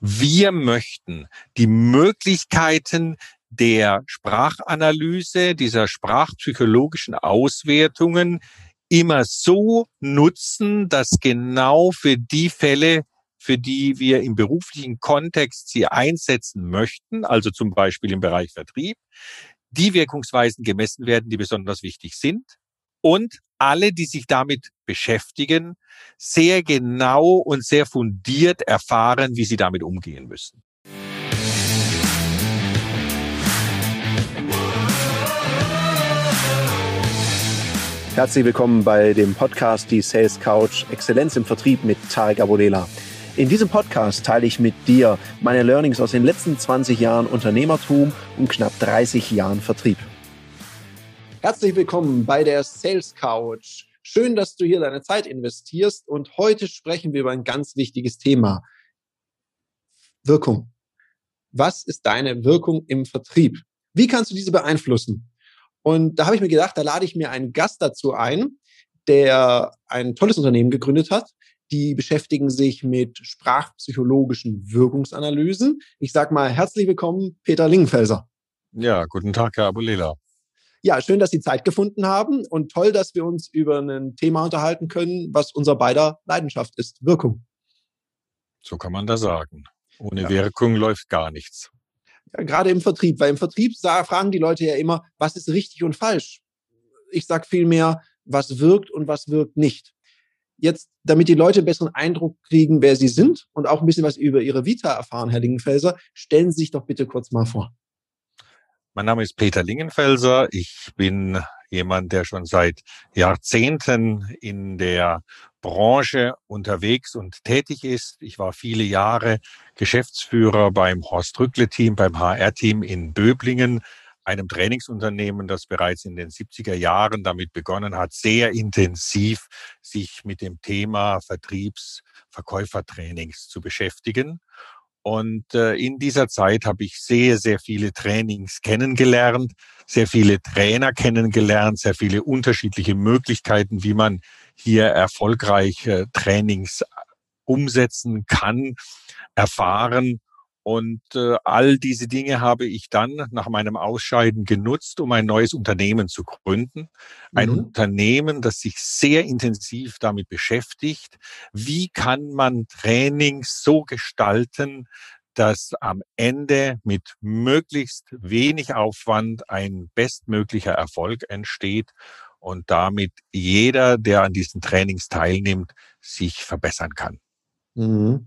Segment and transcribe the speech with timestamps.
[0.00, 1.26] Wir möchten
[1.56, 3.16] die Möglichkeiten
[3.50, 8.40] der Sprachanalyse, dieser sprachpsychologischen Auswertungen
[8.88, 13.02] immer so nutzen, dass genau für die Fälle,
[13.38, 18.96] für die wir im beruflichen Kontext sie einsetzen möchten, also zum Beispiel im Bereich Vertrieb,
[19.70, 22.44] die Wirkungsweisen gemessen werden, die besonders wichtig sind
[23.00, 25.74] und alle, die sich damit beschäftigen,
[26.16, 30.62] sehr genau und sehr fundiert erfahren, wie sie damit umgehen müssen.
[38.14, 42.88] Herzlich willkommen bei dem Podcast Die Sales Couch Exzellenz im Vertrieb mit Tarek Abodela.
[43.36, 48.12] In diesem Podcast teile ich mit dir meine Learnings aus den letzten 20 Jahren Unternehmertum
[48.36, 49.98] und knapp 30 Jahren Vertrieb.
[51.40, 53.84] Herzlich willkommen bei der Sales Couch.
[54.02, 58.18] Schön, dass du hier deine Zeit investierst und heute sprechen wir über ein ganz wichtiges
[58.18, 58.64] Thema.
[60.24, 60.72] Wirkung.
[61.52, 63.62] Was ist deine Wirkung im Vertrieb?
[63.94, 65.30] Wie kannst du diese beeinflussen?
[65.82, 68.58] Und da habe ich mir gedacht, da lade ich mir einen Gast dazu ein,
[69.06, 71.30] der ein tolles Unternehmen gegründet hat.
[71.70, 75.78] Die beschäftigen sich mit sprachpsychologischen Wirkungsanalysen.
[76.00, 78.28] Ich sage mal herzlich willkommen, Peter Lingenfelser.
[78.72, 80.14] Ja, guten Tag, Herr Abulela.
[80.88, 84.44] Ja, schön, dass Sie Zeit gefunden haben und toll, dass wir uns über ein Thema
[84.44, 87.44] unterhalten können, was unser beider Leidenschaft ist, Wirkung.
[88.62, 89.64] So kann man das sagen.
[89.98, 90.28] Ohne ja.
[90.30, 91.70] Wirkung läuft gar nichts.
[92.34, 95.84] Ja, gerade im Vertrieb, weil im Vertrieb fragen die Leute ja immer, was ist richtig
[95.84, 96.40] und falsch?
[97.10, 99.92] Ich sage vielmehr, was wirkt und was wirkt nicht.
[100.56, 104.04] Jetzt, damit die Leute einen besseren Eindruck kriegen, wer sie sind und auch ein bisschen
[104.04, 107.74] was über ihre Vita erfahren, Herr Lingenfelser, stellen Sie sich doch bitte kurz mal vor.
[108.94, 110.48] Mein Name ist Peter Lingenfelser.
[110.50, 112.80] Ich bin jemand, der schon seit
[113.14, 115.22] Jahrzehnten in der
[115.60, 118.16] Branche unterwegs und tätig ist.
[118.20, 119.38] Ich war viele Jahre
[119.74, 123.82] Geschäftsführer beim Horst Rückle Team, beim HR-Team in Böblingen,
[124.24, 129.46] einem Trainingsunternehmen, das bereits in den 70er Jahren damit begonnen hat, sehr intensiv
[129.80, 134.40] sich mit dem Thema Vertriebs, Verkäufertrainings zu beschäftigen.
[135.08, 139.52] Und äh, in dieser Zeit habe ich sehr, sehr viele Trainings kennengelernt,
[139.86, 144.20] sehr viele Trainer kennengelernt, sehr viele unterschiedliche Möglichkeiten, wie man
[144.54, 146.82] hier erfolgreich äh, Trainings
[147.44, 148.74] umsetzen kann,
[149.34, 150.20] erfahren.
[150.68, 155.54] Und äh, all diese Dinge habe ich dann nach meinem Ausscheiden genutzt, um ein neues
[155.54, 156.90] Unternehmen zu gründen.
[157.34, 157.58] Ein mhm.
[157.58, 161.16] Unternehmen, das sich sehr intensiv damit beschäftigt.
[161.54, 164.88] Wie kann man Trainings so gestalten,
[165.32, 171.92] dass am Ende mit möglichst wenig Aufwand ein bestmöglicher Erfolg entsteht
[172.40, 177.20] und damit jeder, der an diesen Trainings teilnimmt, sich verbessern kann.
[177.74, 178.26] Mhm.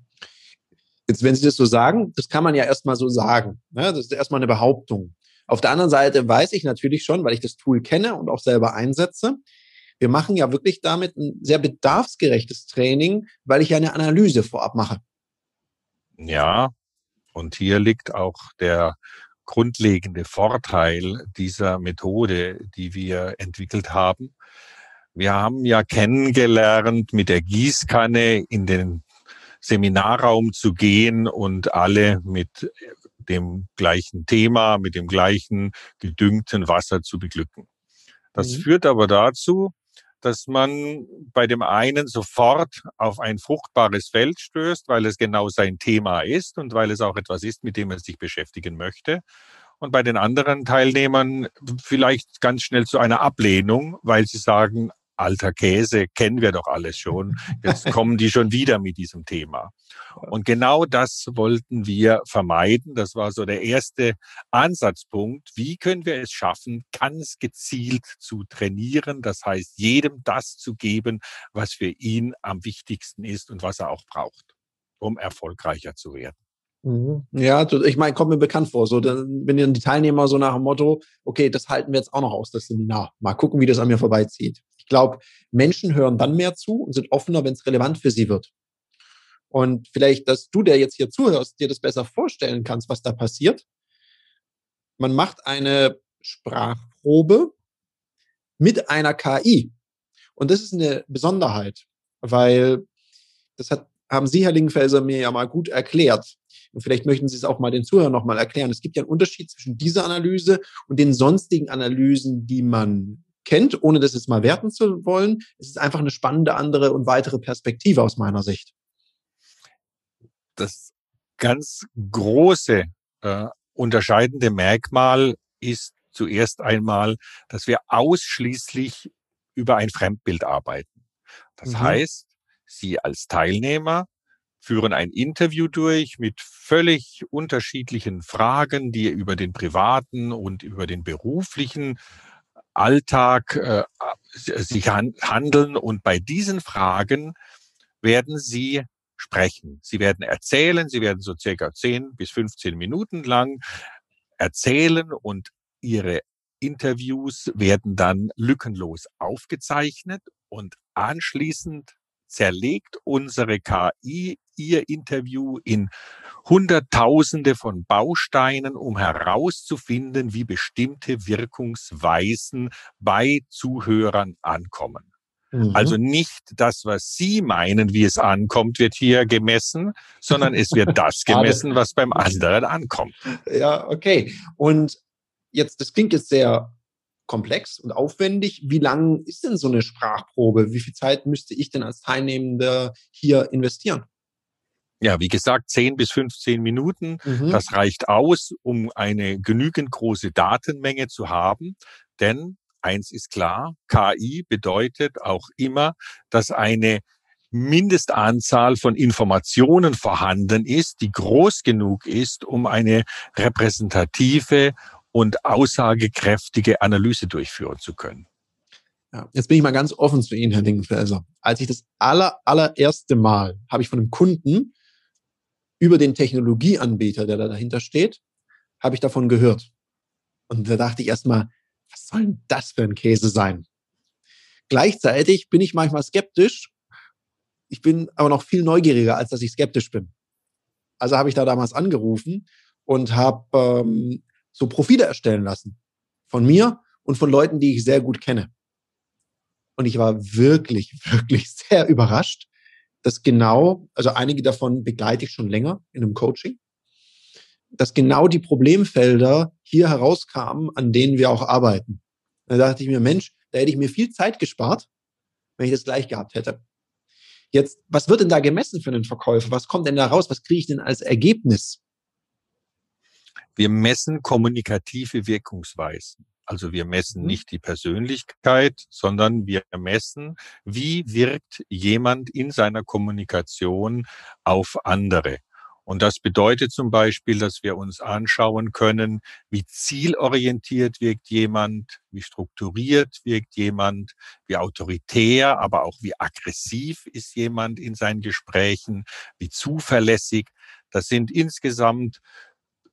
[1.07, 3.61] Jetzt, wenn Sie das so sagen, das kann man ja erstmal so sagen.
[3.71, 3.83] Ne?
[3.83, 5.15] Das ist erstmal eine Behauptung.
[5.47, 8.39] Auf der anderen Seite weiß ich natürlich schon, weil ich das Tool kenne und auch
[8.39, 9.37] selber einsetze,
[10.01, 14.73] wir machen ja wirklich damit ein sehr bedarfsgerechtes Training, weil ich ja eine Analyse vorab
[14.73, 14.99] mache.
[16.17, 16.69] Ja,
[17.33, 18.95] und hier liegt auch der
[19.45, 24.33] grundlegende Vorteil dieser Methode, die wir entwickelt haben.
[25.13, 29.03] Wir haben ja kennengelernt, mit der Gießkanne in den
[29.61, 32.71] Seminarraum zu gehen und alle mit
[33.17, 37.67] dem gleichen Thema, mit dem gleichen gedüngten Wasser zu beglücken.
[38.33, 38.61] Das mhm.
[38.61, 39.71] führt aber dazu,
[40.21, 45.79] dass man bei dem einen sofort auf ein fruchtbares Feld stößt, weil es genau sein
[45.79, 49.21] Thema ist und weil es auch etwas ist, mit dem man sich beschäftigen möchte.
[49.79, 51.47] Und bei den anderen Teilnehmern
[51.81, 56.97] vielleicht ganz schnell zu einer Ablehnung, weil sie sagen, alter Käse, kennen wir doch alles
[56.97, 57.37] schon.
[57.63, 59.69] Jetzt kommen die schon wieder mit diesem Thema.
[60.15, 62.95] Und genau das wollten wir vermeiden.
[62.95, 64.13] Das war so der erste
[64.51, 65.51] Ansatzpunkt.
[65.55, 69.21] Wie können wir es schaffen, ganz gezielt zu trainieren?
[69.21, 71.19] Das heißt, jedem das zu geben,
[71.53, 74.55] was für ihn am wichtigsten ist und was er auch braucht,
[74.99, 76.37] um erfolgreicher zu werden.
[76.83, 77.27] Mhm.
[77.31, 78.87] Ja, ich meine, kommt mir bekannt vor.
[78.87, 82.13] So, dann, wenn dann die Teilnehmer so nach dem Motto, okay, das halten wir jetzt
[82.13, 83.13] auch noch aus, das Seminar.
[83.19, 84.61] Mal gucken, wie das an mir vorbeizieht.
[84.77, 85.19] Ich glaube,
[85.51, 88.51] Menschen hören dann mehr zu und sind offener, wenn es relevant für sie wird.
[89.47, 93.11] Und vielleicht, dass du, der jetzt hier zuhörst, dir das besser vorstellen kannst, was da
[93.11, 93.65] passiert.
[94.97, 97.53] Man macht eine Sprachprobe
[98.57, 99.71] mit einer KI.
[100.35, 101.83] Und das ist eine Besonderheit,
[102.21, 102.87] weil
[103.57, 106.37] das hat, haben Sie, Herr Lingenfelser, mir ja mal gut erklärt.
[106.71, 108.71] Und vielleicht möchten Sie es auch mal den Zuhörern nochmal erklären.
[108.71, 113.81] Es gibt ja einen Unterschied zwischen dieser Analyse und den sonstigen Analysen, die man kennt,
[113.83, 115.39] ohne das jetzt mal werten zu wollen.
[115.57, 118.73] Es ist einfach eine spannende andere und weitere Perspektive aus meiner Sicht.
[120.55, 120.91] Das
[121.37, 122.85] ganz große
[123.21, 127.17] äh, unterscheidende Merkmal ist zuerst einmal,
[127.49, 129.11] dass wir ausschließlich
[129.55, 131.07] über ein Fremdbild arbeiten.
[131.55, 131.79] Das mhm.
[131.79, 132.27] heißt,
[132.65, 134.05] Sie als Teilnehmer
[134.61, 141.03] führen ein Interview durch mit völlig unterschiedlichen Fragen, die über den privaten und über den
[141.03, 141.99] beruflichen
[142.73, 143.83] Alltag äh,
[144.33, 145.75] sich han handeln.
[145.75, 147.33] Und bei diesen Fragen
[148.01, 148.83] werden Sie
[149.17, 149.79] sprechen.
[149.83, 153.59] Sie werden erzählen, Sie werden so circa 10 bis 15 Minuten lang
[154.37, 155.49] erzählen und
[155.81, 156.21] Ihre
[156.59, 161.93] Interviews werden dann lückenlos aufgezeichnet und anschließend
[162.27, 165.89] zerlegt unsere KI ihr Interview in
[166.49, 172.69] Hunderttausende von Bausteinen, um herauszufinden, wie bestimmte Wirkungsweisen
[172.99, 175.11] bei Zuhörern ankommen.
[175.51, 175.75] Mhm.
[175.75, 180.97] Also nicht das, was Sie meinen, wie es ankommt, wird hier gemessen, sondern es wird
[180.97, 183.13] das gemessen, was beim anderen ankommt.
[183.51, 184.33] Ja, okay.
[184.55, 184.97] Und
[185.51, 186.73] jetzt, das klingt jetzt sehr
[187.27, 188.63] komplex und aufwendig.
[188.65, 190.73] Wie lang ist denn so eine Sprachprobe?
[190.73, 194.03] Wie viel Zeit müsste ich denn als Teilnehmender hier investieren?
[195.01, 197.17] Ja, wie gesagt, 10 bis 15 Minuten.
[197.23, 197.49] Mhm.
[197.49, 201.75] Das reicht aus, um eine genügend große Datenmenge zu haben.
[202.19, 205.93] Denn eins ist klar, KI bedeutet auch immer,
[206.29, 206.99] dass eine
[207.49, 213.03] Mindestanzahl von Informationen vorhanden ist, die groß genug ist, um eine
[213.35, 214.73] repräsentative
[215.11, 218.27] und aussagekräftige Analyse durchführen zu können.
[219.13, 221.25] Ja, jetzt bin ich mal ganz offen zu Ihnen, Herr Dingenfelser.
[221.41, 224.73] Als ich das aller, allererste Mal habe ich von einem Kunden
[225.81, 228.21] über den Technologieanbieter, der da dahinter steht,
[228.79, 229.71] habe ich davon gehört.
[230.47, 231.49] Und da dachte ich erstmal,
[231.89, 233.65] was soll denn das für ein Käse sein?
[234.69, 236.71] Gleichzeitig bin ich manchmal skeptisch.
[237.67, 240.13] Ich bin aber noch viel neugieriger, als dass ich skeptisch bin.
[240.99, 242.45] Also habe ich da damals angerufen
[242.85, 245.79] und habe ähm, so Profile erstellen lassen.
[246.27, 248.53] Von mir und von Leuten, die ich sehr gut kenne.
[249.77, 252.50] Und ich war wirklich, wirklich sehr überrascht,
[253.03, 256.59] dass genau, also einige davon begleite ich schon länger in einem Coaching,
[257.71, 262.01] dass genau die Problemfelder hier herauskamen, an denen wir auch arbeiten.
[262.47, 264.87] Da dachte ich mir, Mensch, da hätte ich mir viel Zeit gespart,
[265.57, 266.61] wenn ich das gleich gehabt hätte.
[267.51, 269.51] Jetzt, was wird denn da gemessen für einen Verkäufer?
[269.51, 270.29] Was kommt denn da raus?
[270.29, 271.81] Was kriege ich denn als Ergebnis?
[273.55, 276.25] Wir messen kommunikative Wirkungsweisen.
[276.51, 277.27] Also wir messen mhm.
[277.27, 284.05] nicht die Persönlichkeit, sondern wir messen, wie wirkt jemand in seiner Kommunikation
[284.43, 285.37] auf andere.
[285.85, 292.21] Und das bedeutet zum Beispiel, dass wir uns anschauen können, wie zielorientiert wirkt jemand, wie
[292.21, 294.11] strukturiert wirkt jemand,
[294.45, 299.05] wie autoritär, aber auch wie aggressiv ist jemand in seinen Gesprächen,
[299.39, 300.49] wie zuverlässig.
[300.91, 302.19] Das sind insgesamt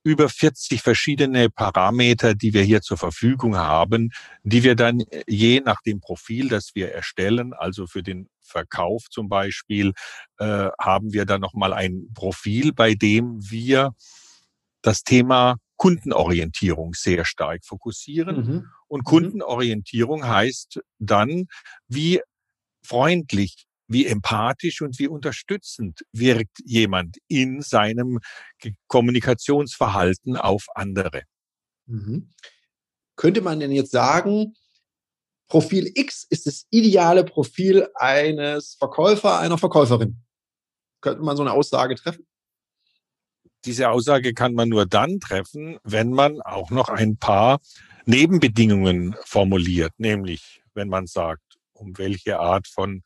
[0.03, 4.11] über 40 verschiedene Parameter, die wir hier zur Verfügung haben,
[4.43, 9.09] die wir dann äh, je nach dem Profil, das wir erstellen, also für den Verkauf
[9.09, 9.93] zum Beispiel,
[10.37, 13.91] äh, haben wir dann nochmal ein Profil, bei dem wir
[14.81, 18.35] das Thema Kundenorientierung sehr stark fokussieren.
[18.35, 18.65] Mhm.
[18.87, 19.03] Und mhm.
[19.03, 21.45] Kundenorientierung heißt dann,
[21.87, 22.21] wie
[22.83, 28.19] freundlich wie empathisch und wie unterstützend wirkt jemand in seinem
[28.87, 31.23] Kommunikationsverhalten auf andere.
[31.87, 32.29] Mhm.
[33.15, 34.53] Könnte man denn jetzt sagen,
[35.49, 40.21] Profil X ist das ideale Profil eines Verkäufer, einer Verkäuferin?
[41.01, 42.27] Könnte man so eine Aussage treffen?
[43.65, 47.59] Diese Aussage kann man nur dann treffen, wenn man auch noch ein paar
[48.05, 53.03] Nebenbedingungen formuliert, nämlich wenn man sagt, um welche Art von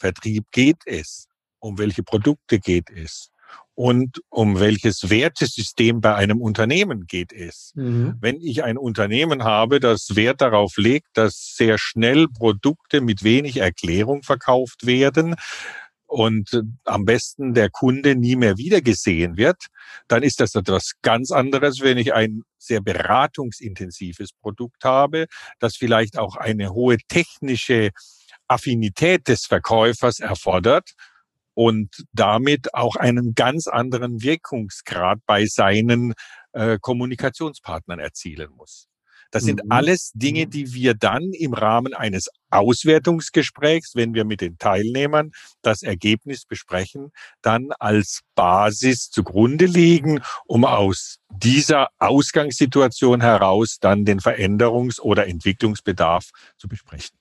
[0.00, 1.28] Vertrieb geht es?
[1.60, 3.30] Um welche Produkte geht es?
[3.74, 7.72] Und um welches Wertesystem bei einem Unternehmen geht es?
[7.74, 8.16] Mhm.
[8.20, 13.58] Wenn ich ein Unternehmen habe, das Wert darauf legt, dass sehr schnell Produkte mit wenig
[13.58, 15.36] Erklärung verkauft werden,
[16.10, 19.66] und am besten der Kunde nie mehr wiedergesehen wird,
[20.08, 25.26] dann ist das etwas ganz anderes, wenn ich ein sehr beratungsintensives Produkt habe,
[25.60, 27.90] das vielleicht auch eine hohe technische
[28.50, 30.90] Affinität des Verkäufers erfordert
[31.54, 36.14] und damit auch einen ganz anderen Wirkungsgrad bei seinen
[36.52, 38.90] äh, Kommunikationspartnern erzielen muss.
[39.30, 39.70] Das sind mhm.
[39.70, 40.50] alles Dinge, mhm.
[40.50, 45.30] die wir dann im Rahmen eines Auswertungsgesprächs, wenn wir mit den Teilnehmern
[45.62, 54.18] das Ergebnis besprechen, dann als Basis zugrunde legen, um aus dieser Ausgangssituation heraus dann den
[54.18, 57.19] Veränderungs- oder Entwicklungsbedarf zu besprechen.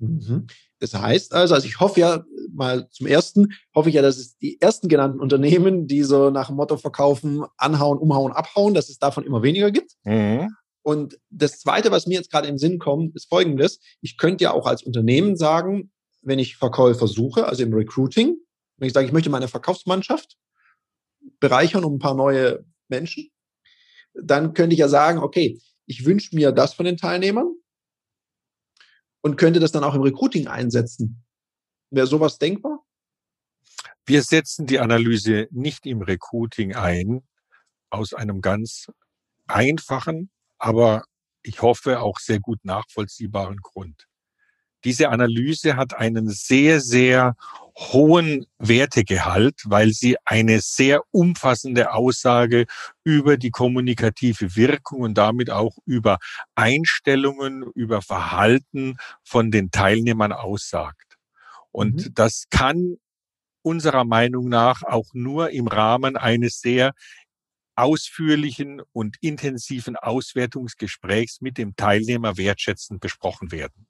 [0.00, 0.46] Mhm.
[0.78, 4.38] Das heißt also, also ich hoffe ja mal zum ersten, hoffe ich ja, dass es
[4.38, 8.98] die ersten genannten Unternehmen, die so nach dem Motto verkaufen, anhauen, umhauen, abhauen, dass es
[8.98, 9.92] davon immer weniger gibt.
[10.04, 10.48] Mhm.
[10.82, 13.80] Und das zweite, was mir jetzt gerade in den Sinn kommt, ist folgendes.
[14.00, 15.92] Ich könnte ja auch als Unternehmen sagen,
[16.22, 18.36] wenn ich Verkäufer suche, also im Recruiting,
[18.78, 20.36] wenn ich sage, ich möchte meine Verkaufsmannschaft
[21.38, 23.30] bereichern um ein paar neue Menschen,
[24.14, 27.54] dann könnte ich ja sagen, okay, ich wünsche mir das von den Teilnehmern
[29.22, 31.22] und könnte das dann auch im Recruiting einsetzen.
[31.90, 32.84] Wäre sowas denkbar?
[34.06, 37.22] Wir setzen die Analyse nicht im Recruiting ein,
[37.90, 38.90] aus einem ganz
[39.46, 41.04] einfachen, aber
[41.42, 44.06] ich hoffe auch sehr gut nachvollziehbaren Grund.
[44.84, 47.36] Diese Analyse hat einen sehr, sehr
[47.80, 52.66] hohen Wertegehalt, weil sie eine sehr umfassende Aussage
[53.04, 56.18] über die kommunikative Wirkung und damit auch über
[56.54, 61.16] Einstellungen, über Verhalten von den Teilnehmern aussagt.
[61.72, 62.14] Und mhm.
[62.14, 62.96] das kann
[63.62, 66.92] unserer Meinung nach auch nur im Rahmen eines sehr
[67.76, 73.86] ausführlichen und intensiven Auswertungsgesprächs mit dem Teilnehmer wertschätzend besprochen werden.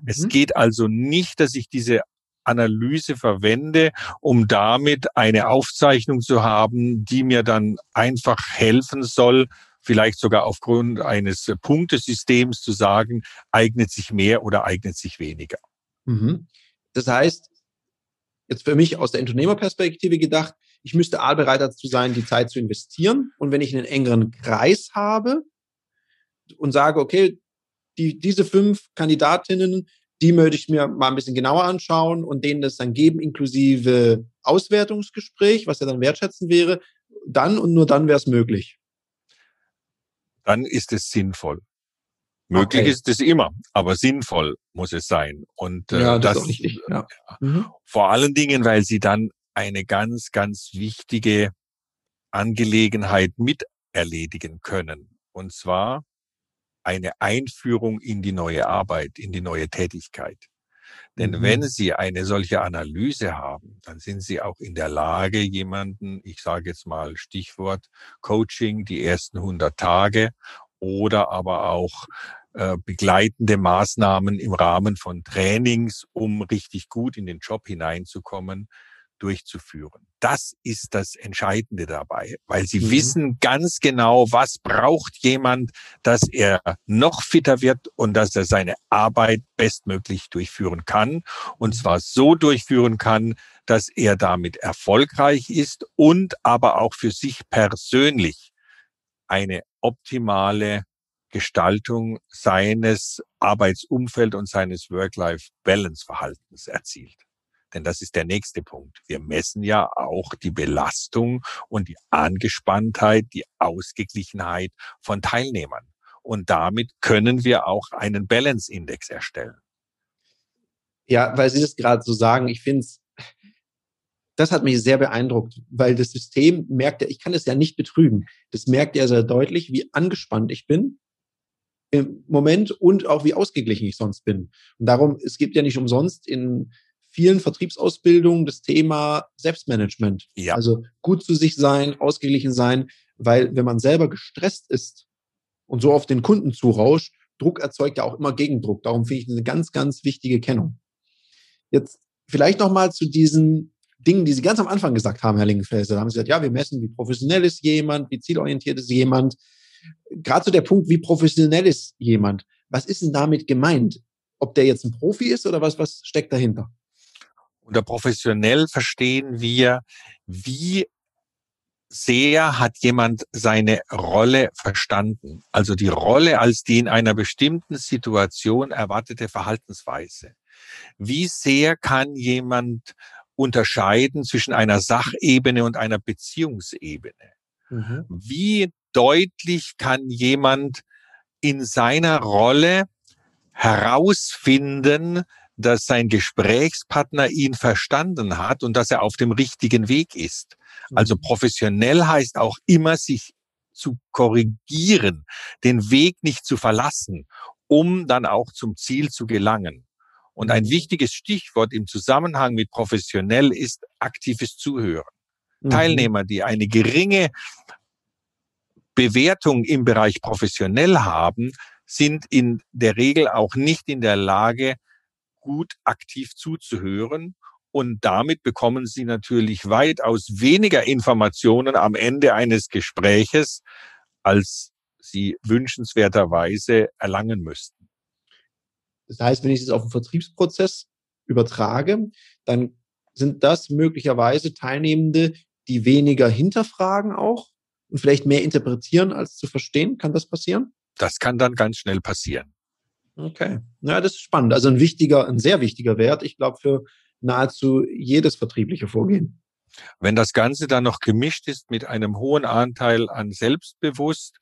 [0.00, 0.08] Mhm.
[0.08, 2.00] Es geht also nicht, dass ich diese
[2.48, 9.46] Analyse verwende, um damit eine Aufzeichnung zu haben, die mir dann einfach helfen soll,
[9.80, 15.58] vielleicht sogar aufgrund eines Punktesystems zu sagen, eignet sich mehr oder eignet sich weniger.
[16.04, 16.46] Mhm.
[16.92, 17.48] Das heißt,
[18.48, 22.50] jetzt für mich aus der Unternehmerperspektive gedacht, ich müsste A bereit dazu sein, die Zeit
[22.50, 23.32] zu investieren.
[23.38, 25.42] Und wenn ich einen engeren Kreis habe
[26.56, 27.38] und sage, okay,
[27.98, 29.88] die, diese fünf Kandidatinnen,
[30.20, 34.24] die möchte ich mir mal ein bisschen genauer anschauen und denen das dann geben, inklusive
[34.42, 36.80] Auswertungsgespräch, was ja dann wertschätzend wäre.
[37.26, 38.78] Dann und nur dann wäre es möglich.
[40.44, 41.60] Dann ist es sinnvoll.
[42.48, 42.90] Möglich okay.
[42.90, 45.44] ist es immer, aber sinnvoll muss es sein.
[45.54, 46.80] Und äh, ja, das, das ist auch richtig.
[46.88, 47.06] Ja.
[47.40, 47.66] Mhm.
[47.84, 51.50] Vor allen Dingen, weil sie dann eine ganz, ganz wichtige
[52.30, 55.18] Angelegenheit mit erledigen können.
[55.32, 56.04] Und zwar
[56.82, 60.38] eine Einführung in die neue Arbeit, in die neue Tätigkeit.
[61.18, 61.42] Denn mhm.
[61.42, 66.40] wenn Sie eine solche Analyse haben, dann sind Sie auch in der Lage, jemanden, ich
[66.40, 67.86] sage jetzt mal Stichwort
[68.20, 70.30] Coaching, die ersten 100 Tage
[70.78, 72.06] oder aber auch
[72.54, 78.68] äh, begleitende Maßnahmen im Rahmen von Trainings, um richtig gut in den Job hineinzukommen,
[79.18, 80.06] durchzuführen.
[80.20, 82.90] Das ist das Entscheidende dabei, weil sie mhm.
[82.90, 85.70] wissen ganz genau, was braucht jemand,
[86.02, 91.22] dass er noch fitter wird und dass er seine Arbeit bestmöglich durchführen kann.
[91.58, 93.34] Und zwar so durchführen kann,
[93.66, 98.52] dass er damit erfolgreich ist und aber auch für sich persönlich
[99.26, 100.84] eine optimale
[101.30, 107.27] Gestaltung seines Arbeitsumfeld und seines Work-Life-Balance-Verhaltens erzielt.
[107.74, 109.00] Denn das ist der nächste Punkt.
[109.06, 115.86] Wir messen ja auch die Belastung und die Angespanntheit, die Ausgeglichenheit von Teilnehmern.
[116.22, 119.56] Und damit können wir auch einen Balance-Index erstellen.
[121.06, 123.00] Ja, weil Sie das gerade so sagen, ich finde es,
[124.36, 127.76] das hat mich sehr beeindruckt, weil das System merkt ja, ich kann es ja nicht
[127.76, 128.26] betrügen.
[128.50, 130.98] Das merkt ja sehr deutlich, wie angespannt ich bin
[131.90, 134.50] im Moment und auch wie ausgeglichen ich sonst bin.
[134.78, 136.72] Und darum, es gibt ja nicht umsonst in
[137.18, 140.28] vielen Vertriebsausbildungen das Thema Selbstmanagement.
[140.36, 140.54] Ja.
[140.54, 145.08] Also gut zu sich sein, ausgeglichen sein, weil wenn man selber gestresst ist
[145.66, 148.84] und so auf den Kunden zurauscht, Druck erzeugt ja auch immer Gegendruck.
[148.84, 150.78] Darum finde ich eine ganz, ganz wichtige Kennung.
[151.72, 151.98] Jetzt
[152.28, 155.96] vielleicht noch mal zu diesen Dingen, die Sie ganz am Anfang gesagt haben, Herr Lingenfelser.
[155.96, 159.34] Da haben Sie gesagt, ja, wir messen, wie professionell ist jemand, wie zielorientiert ist jemand.
[160.22, 162.46] Gerade zu der Punkt, wie professionell ist jemand.
[162.68, 163.98] Was ist denn damit gemeint?
[164.38, 166.70] Ob der jetzt ein Profi ist oder was, was steckt dahinter?
[167.68, 169.82] Unter professionell verstehen wir,
[170.26, 170.86] wie
[171.90, 175.42] sehr hat jemand seine Rolle verstanden.
[175.52, 180.32] Also die Rolle als die in einer bestimmten Situation erwartete Verhaltensweise.
[180.96, 182.94] Wie sehr kann jemand
[183.36, 187.12] unterscheiden zwischen einer Sachebene und einer Beziehungsebene?
[187.68, 188.06] Mhm.
[188.08, 190.80] Wie deutlich kann jemand
[191.42, 192.84] in seiner Rolle
[193.52, 195.24] herausfinden,
[195.58, 200.56] dass sein Gesprächspartner ihn verstanden hat und dass er auf dem richtigen Weg ist.
[200.94, 201.20] Also mhm.
[201.20, 203.32] professionell heißt auch immer, sich
[203.72, 205.24] zu korrigieren,
[205.64, 207.26] den Weg nicht zu verlassen,
[207.66, 209.84] um dann auch zum Ziel zu gelangen.
[210.32, 210.70] Und ein mhm.
[210.70, 215.04] wichtiges Stichwort im Zusammenhang mit professionell ist aktives Zuhören.
[215.60, 215.70] Mhm.
[215.70, 217.30] Teilnehmer, die eine geringe
[218.94, 221.50] Bewertung im Bereich professionell haben,
[221.84, 224.76] sind in der Regel auch nicht in der Lage,
[225.48, 227.34] gut aktiv zuzuhören.
[227.70, 233.62] Und damit bekommen Sie natürlich weitaus weniger Informationen am Ende eines Gespräches,
[234.22, 237.88] als Sie wünschenswerterweise erlangen müssten.
[239.06, 240.86] Das heißt, wenn ich es auf den Vertriebsprozess
[241.26, 242.10] übertrage,
[242.44, 242.76] dann
[243.14, 245.32] sind das möglicherweise Teilnehmende,
[245.66, 247.48] die weniger hinterfragen auch
[247.90, 249.98] und vielleicht mehr interpretieren als zu verstehen.
[249.98, 250.72] Kann das passieren?
[250.96, 252.52] Das kann dann ganz schnell passieren.
[253.18, 253.58] Okay.
[253.80, 254.54] Ja, das ist spannend.
[254.54, 256.84] Also ein wichtiger, ein sehr wichtiger Wert, ich glaube, für
[257.20, 259.42] nahezu jedes vertriebliche Vorgehen.
[259.98, 264.38] Wenn das Ganze dann noch gemischt ist mit einem hohen Anteil an Selbstbewusst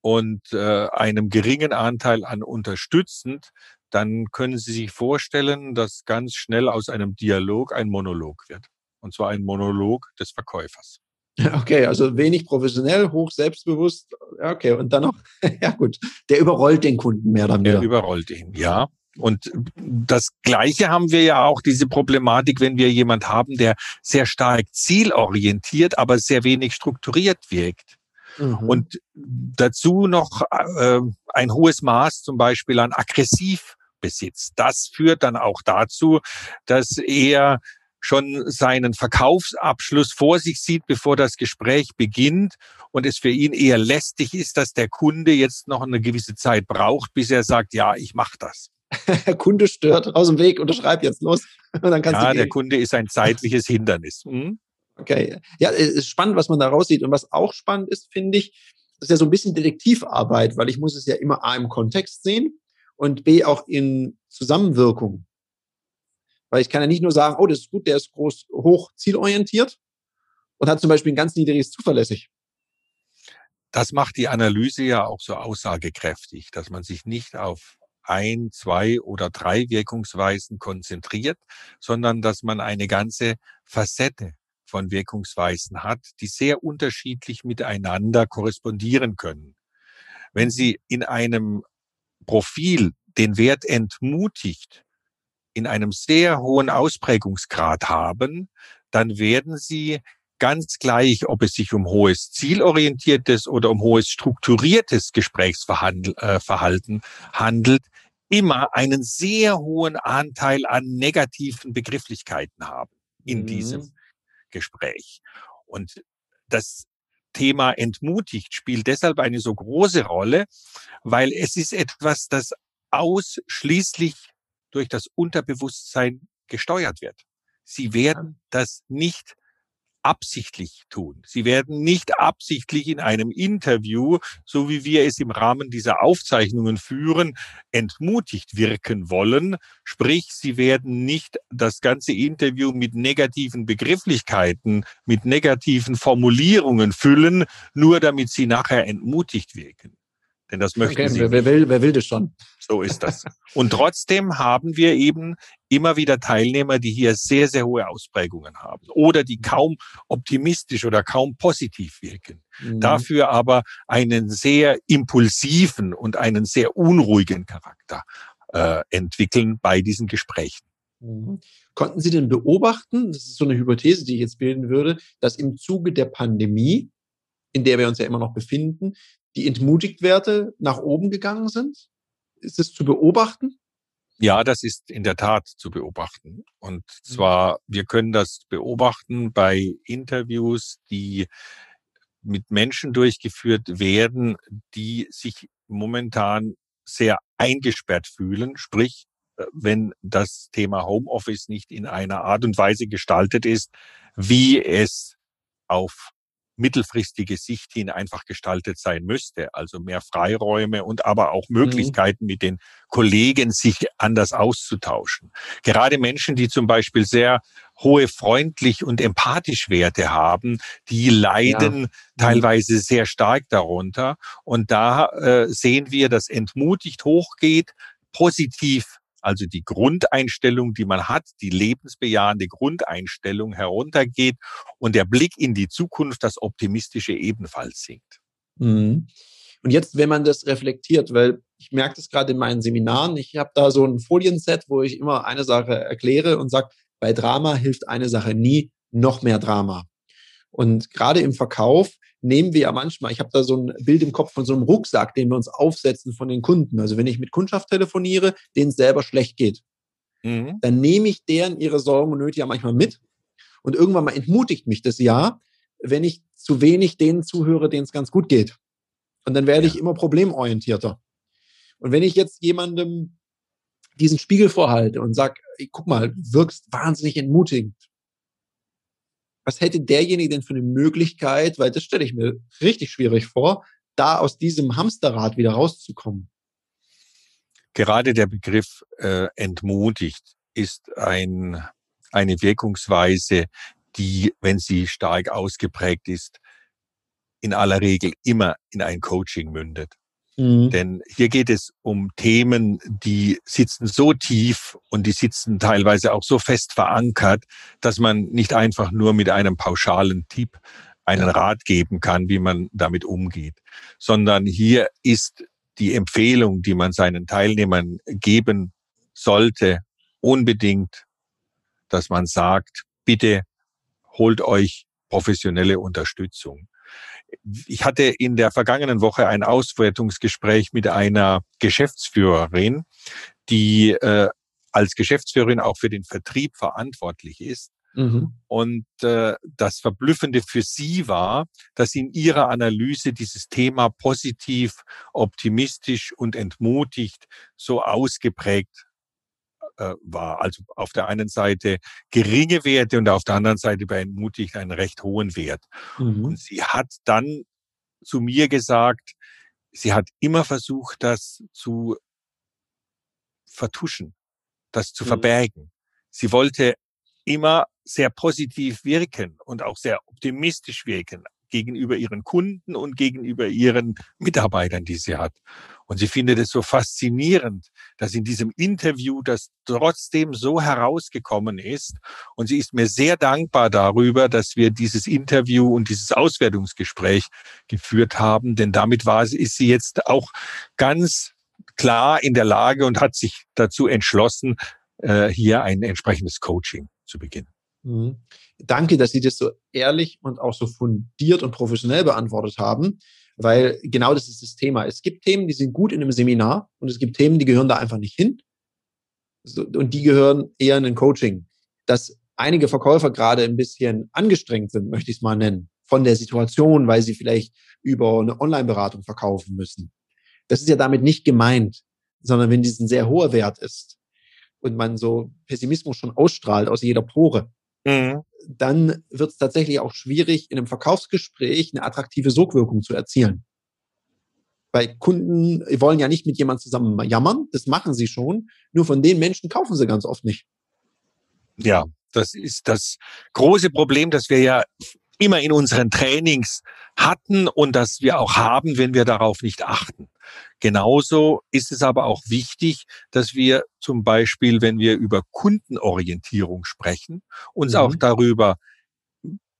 [0.00, 3.50] und äh, einem geringen Anteil an unterstützend,
[3.90, 8.66] dann können Sie sich vorstellen, dass ganz schnell aus einem Dialog ein Monolog wird.
[9.00, 10.98] Und zwar ein Monolog des Verkäufers.
[11.60, 14.08] Okay, also wenig professionell, hoch selbstbewusst.
[14.42, 15.14] Okay, und dann noch,
[15.60, 15.98] ja gut,
[16.30, 17.72] der überrollt den Kunden mehr oder weniger.
[17.72, 18.88] Der überrollt ihn, ja.
[19.18, 24.26] Und das Gleiche haben wir ja auch, diese Problematik, wenn wir jemand haben, der sehr
[24.26, 27.96] stark zielorientiert, aber sehr wenig strukturiert wirkt.
[28.36, 28.56] Mhm.
[28.68, 31.00] Und dazu noch äh,
[31.32, 34.52] ein hohes Maß zum Beispiel an aggressiv besitzt.
[34.56, 36.20] Das führt dann auch dazu,
[36.66, 37.60] dass er
[38.06, 42.54] schon seinen Verkaufsabschluss vor sich sieht, bevor das Gespräch beginnt
[42.92, 46.66] und es für ihn eher lästig ist, dass der Kunde jetzt noch eine gewisse Zeit
[46.66, 48.70] braucht, bis er sagt, ja, ich mache das.
[49.38, 51.44] Kunde stört aus dem Weg, unterschreib jetzt los.
[51.72, 54.22] Und dann kannst ja, der Kunde ist ein zeitliches Hindernis.
[54.24, 54.58] Hm?
[54.98, 55.38] Okay.
[55.58, 57.02] Ja, es ist spannend, was man da raussieht.
[57.02, 58.52] Und was auch spannend ist, finde ich,
[58.98, 61.68] das ist ja so ein bisschen Detektivarbeit, weil ich muss es ja immer A im
[61.68, 62.58] Kontext sehen
[62.96, 65.26] und B auch in Zusammenwirkung.
[66.50, 68.92] Weil ich kann ja nicht nur sagen, oh, das ist gut, der ist groß, hoch
[68.94, 69.78] zielorientiert
[70.58, 72.30] und hat zum Beispiel ein ganz niedriges zuverlässig.
[73.72, 79.00] Das macht die Analyse ja auch so aussagekräftig, dass man sich nicht auf ein, zwei
[79.00, 81.38] oder drei Wirkungsweisen konzentriert,
[81.80, 83.34] sondern dass man eine ganze
[83.64, 84.32] Facette
[84.64, 89.56] von Wirkungsweisen hat, die sehr unterschiedlich miteinander korrespondieren können.
[90.32, 91.62] Wenn Sie in einem
[92.26, 94.85] Profil den Wert entmutigt
[95.56, 98.50] in einem sehr hohen Ausprägungsgrad haben,
[98.90, 100.00] dann werden Sie
[100.38, 106.40] ganz gleich, ob es sich um hohes zielorientiertes oder um hohes strukturiertes Gesprächsverhalten äh,
[107.32, 107.82] handelt,
[108.28, 112.90] immer einen sehr hohen Anteil an negativen Begrifflichkeiten haben
[113.24, 113.46] in mhm.
[113.46, 113.92] diesem
[114.50, 115.22] Gespräch.
[115.64, 116.02] Und
[116.48, 116.84] das
[117.32, 120.44] Thema entmutigt spielt deshalb eine so große Rolle,
[121.02, 122.52] weil es ist etwas, das
[122.90, 124.14] ausschließlich
[124.70, 127.22] durch das Unterbewusstsein gesteuert wird.
[127.64, 129.34] Sie werden das nicht
[130.06, 131.20] absichtlich tun.
[131.26, 136.76] Sie werden nicht absichtlich in einem Interview, so wie wir es im Rahmen dieser Aufzeichnungen
[136.76, 137.36] führen,
[137.72, 139.56] entmutigt wirken wollen.
[139.82, 147.98] Sprich, sie werden nicht das ganze Interview mit negativen Begrifflichkeiten, mit negativen Formulierungen füllen, nur
[147.98, 149.96] damit sie nachher entmutigt wirken.
[150.50, 151.20] Denn das möchten okay, sie.
[151.20, 152.32] Wer, wer, will, wer will das schon?
[152.60, 153.24] So ist das.
[153.54, 155.34] Und trotzdem haben wir eben
[155.68, 159.76] immer wieder Teilnehmer, die hier sehr, sehr hohe Ausprägungen haben oder die kaum
[160.08, 162.42] optimistisch oder kaum positiv wirken.
[162.60, 162.80] Mhm.
[162.80, 168.02] Dafür aber einen sehr impulsiven und einen sehr unruhigen Charakter
[168.52, 170.64] äh, entwickeln bei diesen Gesprächen.
[171.00, 171.40] Mhm.
[171.74, 175.36] Konnten Sie denn beobachten, das ist so eine Hypothese, die ich jetzt bilden würde, dass
[175.36, 176.90] im Zuge der Pandemie,
[177.52, 178.94] in der wir uns ja immer noch befinden,
[179.36, 181.88] die Entmutigt-Werte nach oben gegangen sind?
[182.40, 183.58] Ist es zu beobachten?
[184.18, 186.44] Ja, das ist in der Tat zu beobachten.
[186.58, 187.14] Und mhm.
[187.14, 191.26] zwar, wir können das beobachten bei Interviews, die
[192.22, 194.36] mit Menschen durchgeführt werden,
[194.74, 199.04] die sich momentan sehr eingesperrt fühlen, sprich,
[199.36, 203.70] äh, wenn das Thema Homeoffice nicht in einer Art und Weise gestaltet ist,
[204.16, 205.16] wie es
[205.68, 206.10] auf
[206.56, 209.52] mittelfristige Sicht hin einfach gestaltet sein müsste.
[209.54, 211.60] Also mehr Freiräume und aber auch mhm.
[211.60, 212.26] Möglichkeiten mhm.
[212.26, 215.32] mit den Kollegen sich anders auszutauschen.
[215.62, 217.40] Gerade Menschen, die zum Beispiel sehr
[217.78, 221.86] hohe freundlich und empathisch Werte haben, die leiden ja.
[221.86, 221.90] Mhm.
[222.16, 224.16] teilweise sehr stark darunter.
[224.44, 227.72] Und da äh, sehen wir, dass entmutigt hochgeht,
[228.12, 234.36] positiv also die Grundeinstellung, die man hat, die lebensbejahende Grundeinstellung heruntergeht
[234.78, 238.20] und der Blick in die Zukunft, das Optimistische ebenfalls sinkt.
[238.60, 239.08] Mhm.
[239.64, 243.34] Und jetzt, wenn man das reflektiert, weil ich merke das gerade in meinen Seminaren, ich
[243.34, 246.68] habe da so ein Folienset, wo ich immer eine Sache erkläre und sage,
[247.00, 249.86] bei Drama hilft eine Sache nie, noch mehr Drama.
[250.56, 251.92] Und gerade im Verkauf
[252.22, 254.62] nehmen wir ja manchmal, ich habe da so ein Bild im Kopf von so einem
[254.62, 256.80] Rucksack, den wir uns aufsetzen von den Kunden.
[256.80, 259.62] Also wenn ich mit Kundschaft telefoniere, denen es selber schlecht geht.
[260.22, 260.58] mhm.
[260.62, 263.00] dann nehme ich deren ihre Sorgen und Nöte ja manchmal mit.
[263.62, 265.40] Und irgendwann mal entmutigt mich das ja,
[265.80, 268.56] wenn ich zu wenig denen zuhöre, denen es ganz gut geht.
[269.26, 269.72] Und dann werde ja.
[269.74, 270.98] ich immer problemorientierter.
[271.78, 273.18] Und wenn ich jetzt jemandem
[274.00, 275.34] diesen Spiegel vorhalte und sage,
[275.70, 277.74] guck mal, wirkst wahnsinnig entmutigend.
[279.46, 283.64] Was hätte derjenige denn für eine Möglichkeit, weil das stelle ich mir richtig schwierig vor,
[283.94, 286.28] da aus diesem Hamsterrad wieder rauszukommen?
[287.72, 291.62] Gerade der Begriff äh, entmutigt ist ein,
[292.10, 293.44] eine Wirkungsweise,
[293.96, 296.40] die, wenn sie stark ausgeprägt ist,
[297.40, 299.94] in aller Regel immer in ein Coaching mündet.
[300.36, 300.70] Mhm.
[300.70, 306.22] Denn hier geht es um Themen, die sitzen so tief und die sitzen teilweise auch
[306.22, 307.44] so fest verankert,
[307.80, 310.58] dass man nicht einfach nur mit einem pauschalen Tipp
[311.06, 313.54] einen Rat geben kann, wie man damit umgeht,
[313.98, 315.44] sondern hier ist
[315.78, 318.72] die Empfehlung, die man seinen Teilnehmern geben
[319.14, 319.80] sollte,
[320.20, 321.04] unbedingt,
[321.88, 323.42] dass man sagt, bitte
[324.18, 326.68] holt euch professionelle Unterstützung.
[327.66, 332.82] Ich hatte in der vergangenen Woche ein Auswertungsgespräch mit einer Geschäftsführerin,
[333.48, 334.28] die äh,
[334.72, 337.70] als Geschäftsführerin auch für den Vertrieb verantwortlich ist.
[337.94, 338.34] Mhm.
[338.46, 344.82] Und äh, das Verblüffende für sie war, dass in ihrer Analyse dieses Thema positiv,
[345.14, 347.24] optimistisch und entmutigt
[347.56, 348.85] so ausgeprägt
[349.76, 350.40] äh, war.
[350.40, 351.78] Also auf der einen Seite
[352.10, 355.64] geringe Werte und auf der anderen Seite bei entmutigt einen recht hohen Wert.
[355.98, 356.24] Mhm.
[356.24, 357.42] Und sie hat dann
[358.04, 359.12] zu mir gesagt,
[359.72, 361.96] sie hat immer versucht, das zu
[363.46, 364.14] vertuschen,
[364.72, 365.08] das zu mhm.
[365.08, 365.72] verbergen.
[366.10, 366.74] Sie wollte
[367.24, 373.94] immer sehr positiv wirken und auch sehr optimistisch wirken gegenüber ihren Kunden und gegenüber ihren
[374.18, 375.32] Mitarbeitern, die sie hat.
[375.86, 381.96] Und sie findet es so faszinierend, dass in diesem Interview das trotzdem so herausgekommen ist.
[382.34, 387.26] Und sie ist mir sehr dankbar darüber, dass wir dieses Interview und dieses Auswertungsgespräch
[387.68, 390.30] geführt haben, denn damit war, ist sie jetzt auch
[390.76, 391.32] ganz
[391.76, 394.56] klar in der Lage und hat sich dazu entschlossen,
[394.98, 397.55] äh, hier ein entsprechendes Coaching zu beginnen.
[397.86, 398.16] Mhm.
[398.58, 402.98] Danke, dass Sie das so ehrlich und auch so fundiert und professionell beantwortet haben,
[403.36, 404.86] weil genau das ist das Thema.
[404.86, 407.68] Es gibt Themen, die sind gut in einem Seminar und es gibt Themen, die gehören
[407.68, 408.38] da einfach nicht hin.
[409.54, 411.46] Und die gehören eher in ein Coaching.
[411.86, 416.16] Dass einige Verkäufer gerade ein bisschen angestrengt sind, möchte ich es mal nennen, von der
[416.16, 419.92] Situation, weil sie vielleicht über eine Online-Beratung verkaufen müssen.
[420.48, 421.82] Das ist ja damit nicht gemeint,
[422.20, 423.98] sondern wenn dies ein sehr hoher Wert ist
[424.58, 427.52] und man so Pessimismus schon ausstrahlt aus jeder Pore,
[427.86, 428.22] mhm.
[428.48, 433.44] dann wird es tatsächlich auch schwierig, in einem Verkaufsgespräch eine attraktive Sogwirkung zu erzielen.
[434.72, 439.00] Weil Kunden wollen ja nicht mit jemandem zusammen jammern, das machen sie schon, nur von
[439.00, 440.44] den Menschen kaufen sie ganz oft nicht.
[441.56, 442.96] Ja, das ist das
[443.32, 444.62] große Problem, dass wir ja
[445.18, 446.62] immer in unseren Trainings
[446.96, 450.08] hatten und das wir auch haben, wenn wir darauf nicht achten.
[450.60, 457.22] Genauso ist es aber auch wichtig, dass wir zum Beispiel, wenn wir über Kundenorientierung sprechen,
[457.52, 457.78] uns mhm.
[457.78, 458.56] auch darüber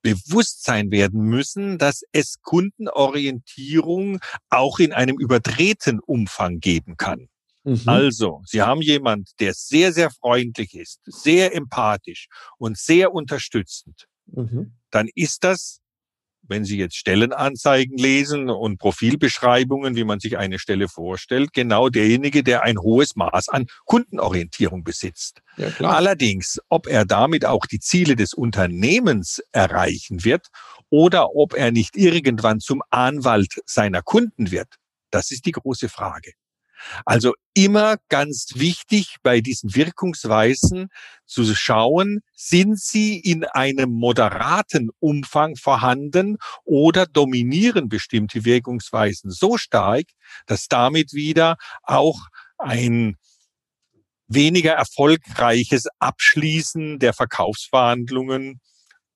[0.01, 7.27] bewusst sein werden müssen, dass es Kundenorientierung auch in einem überdrehten Umfang geben kann.
[7.63, 7.81] Mhm.
[7.85, 14.07] Also, Sie haben jemand, der sehr, sehr freundlich ist, sehr empathisch und sehr unterstützend.
[14.27, 14.77] Mhm.
[14.89, 15.81] Dann ist das
[16.49, 22.43] wenn Sie jetzt Stellenanzeigen lesen und Profilbeschreibungen, wie man sich eine Stelle vorstellt, genau derjenige,
[22.43, 25.41] der ein hohes Maß an Kundenorientierung besitzt.
[25.57, 30.47] Ja, Allerdings, ob er damit auch die Ziele des Unternehmens erreichen wird
[30.89, 34.75] oder ob er nicht irgendwann zum Anwalt seiner Kunden wird,
[35.11, 36.33] das ist die große Frage.
[37.05, 40.89] Also immer ganz wichtig bei diesen Wirkungsweisen
[41.25, 50.05] zu schauen, sind sie in einem moderaten Umfang vorhanden oder dominieren bestimmte Wirkungsweisen so stark,
[50.45, 52.19] dass damit wieder auch
[52.57, 53.17] ein
[54.27, 58.59] weniger erfolgreiches Abschließen der Verkaufsverhandlungen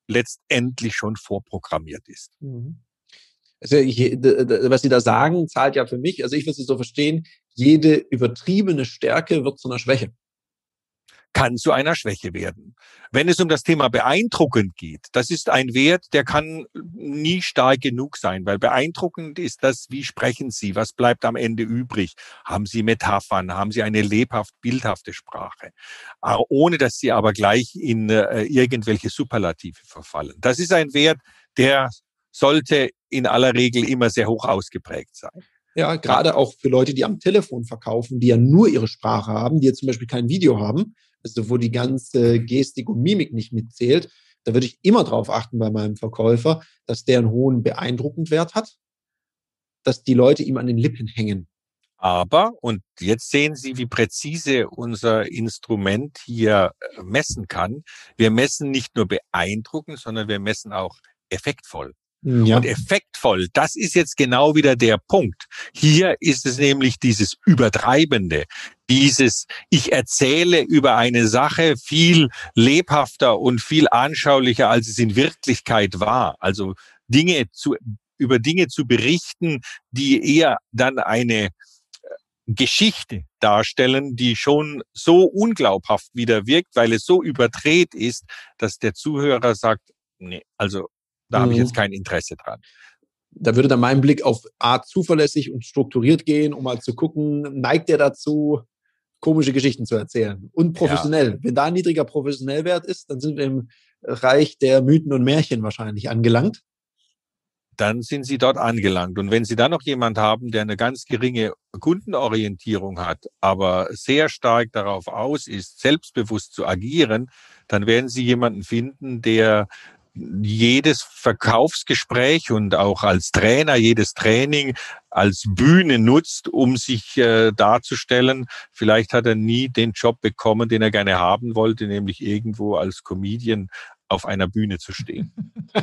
[0.07, 2.31] letztendlich schon vorprogrammiert ist.
[2.39, 2.81] Mhm.
[3.61, 7.27] Also was Sie da sagen, zahlt ja für mich, also ich würde es so verstehen,
[7.53, 10.11] jede übertriebene Stärke wird zu einer Schwäche.
[11.33, 12.75] Kann zu einer Schwäche werden.
[13.11, 17.79] Wenn es um das Thema beeindruckend geht, das ist ein Wert, der kann nie stark
[17.81, 22.15] genug sein, weil beeindruckend ist das, wie sprechen Sie, was bleibt am Ende übrig?
[22.43, 25.71] Haben Sie Metaphern, haben Sie eine lebhaft bildhafte Sprache,
[26.49, 30.35] ohne dass Sie aber gleich in äh, irgendwelche Superlative verfallen.
[30.39, 31.19] Das ist ein Wert,
[31.57, 31.89] der
[32.31, 35.43] sollte in aller Regel immer sehr hoch ausgeprägt sein.
[35.75, 39.59] Ja, gerade auch für Leute, die am Telefon verkaufen, die ja nur ihre Sprache haben,
[39.59, 43.53] die jetzt zum Beispiel kein Video haben, also wo die ganze Gestik und Mimik nicht
[43.53, 44.09] mitzählt,
[44.43, 48.75] da würde ich immer darauf achten bei meinem Verkäufer, dass der einen hohen Beeindruckendwert hat,
[49.83, 51.47] dass die Leute ihm an den Lippen hängen.
[51.97, 57.83] Aber, und jetzt sehen Sie, wie präzise unser Instrument hier äh, messen kann.
[58.17, 60.97] Wir messen nicht nur beeindruckend, sondern wir messen auch
[61.29, 61.93] effektvoll.
[62.23, 62.57] Ja.
[62.57, 65.45] Und effektvoll, das ist jetzt genau wieder der Punkt.
[65.73, 68.43] Hier ist es nämlich dieses Übertreibende,
[68.89, 75.99] dieses, ich erzähle über eine Sache viel lebhafter und viel anschaulicher, als es in Wirklichkeit
[75.99, 76.35] war.
[76.39, 76.75] Also
[77.07, 77.75] Dinge zu,
[78.19, 81.49] über Dinge zu berichten, die eher dann eine
[82.45, 88.25] Geschichte darstellen, die schon so unglaubhaft wieder wirkt, weil es so überdreht ist,
[88.57, 90.87] dass der Zuhörer sagt, nee, also
[91.31, 91.43] da mhm.
[91.43, 91.75] habe ich jetzt mhm.
[91.75, 92.59] kein Interesse dran.
[93.33, 97.61] Da würde dann mein Blick auf Art zuverlässig und strukturiert gehen, um mal zu gucken,
[97.61, 98.61] neigt er dazu,
[99.21, 100.49] komische Geschichten zu erzählen.
[100.53, 101.31] Und professionell.
[101.31, 101.37] Ja.
[101.41, 103.69] Wenn da ein niedriger Professionellwert ist, dann sind wir im
[104.03, 106.63] Reich der Mythen und Märchen wahrscheinlich angelangt
[107.81, 109.17] dann sind Sie dort angelangt.
[109.17, 114.29] Und wenn Sie dann noch jemand haben, der eine ganz geringe Kundenorientierung hat, aber sehr
[114.29, 117.31] stark darauf aus ist, selbstbewusst zu agieren,
[117.67, 119.67] dann werden Sie jemanden finden, der
[120.13, 124.75] jedes Verkaufsgespräch und auch als Trainer jedes Training
[125.09, 128.45] als Bühne nutzt, um sich äh, darzustellen.
[128.71, 133.03] Vielleicht hat er nie den Job bekommen, den er gerne haben wollte, nämlich irgendwo als
[133.03, 133.67] Comedian
[134.09, 135.33] auf einer Bühne zu stehen.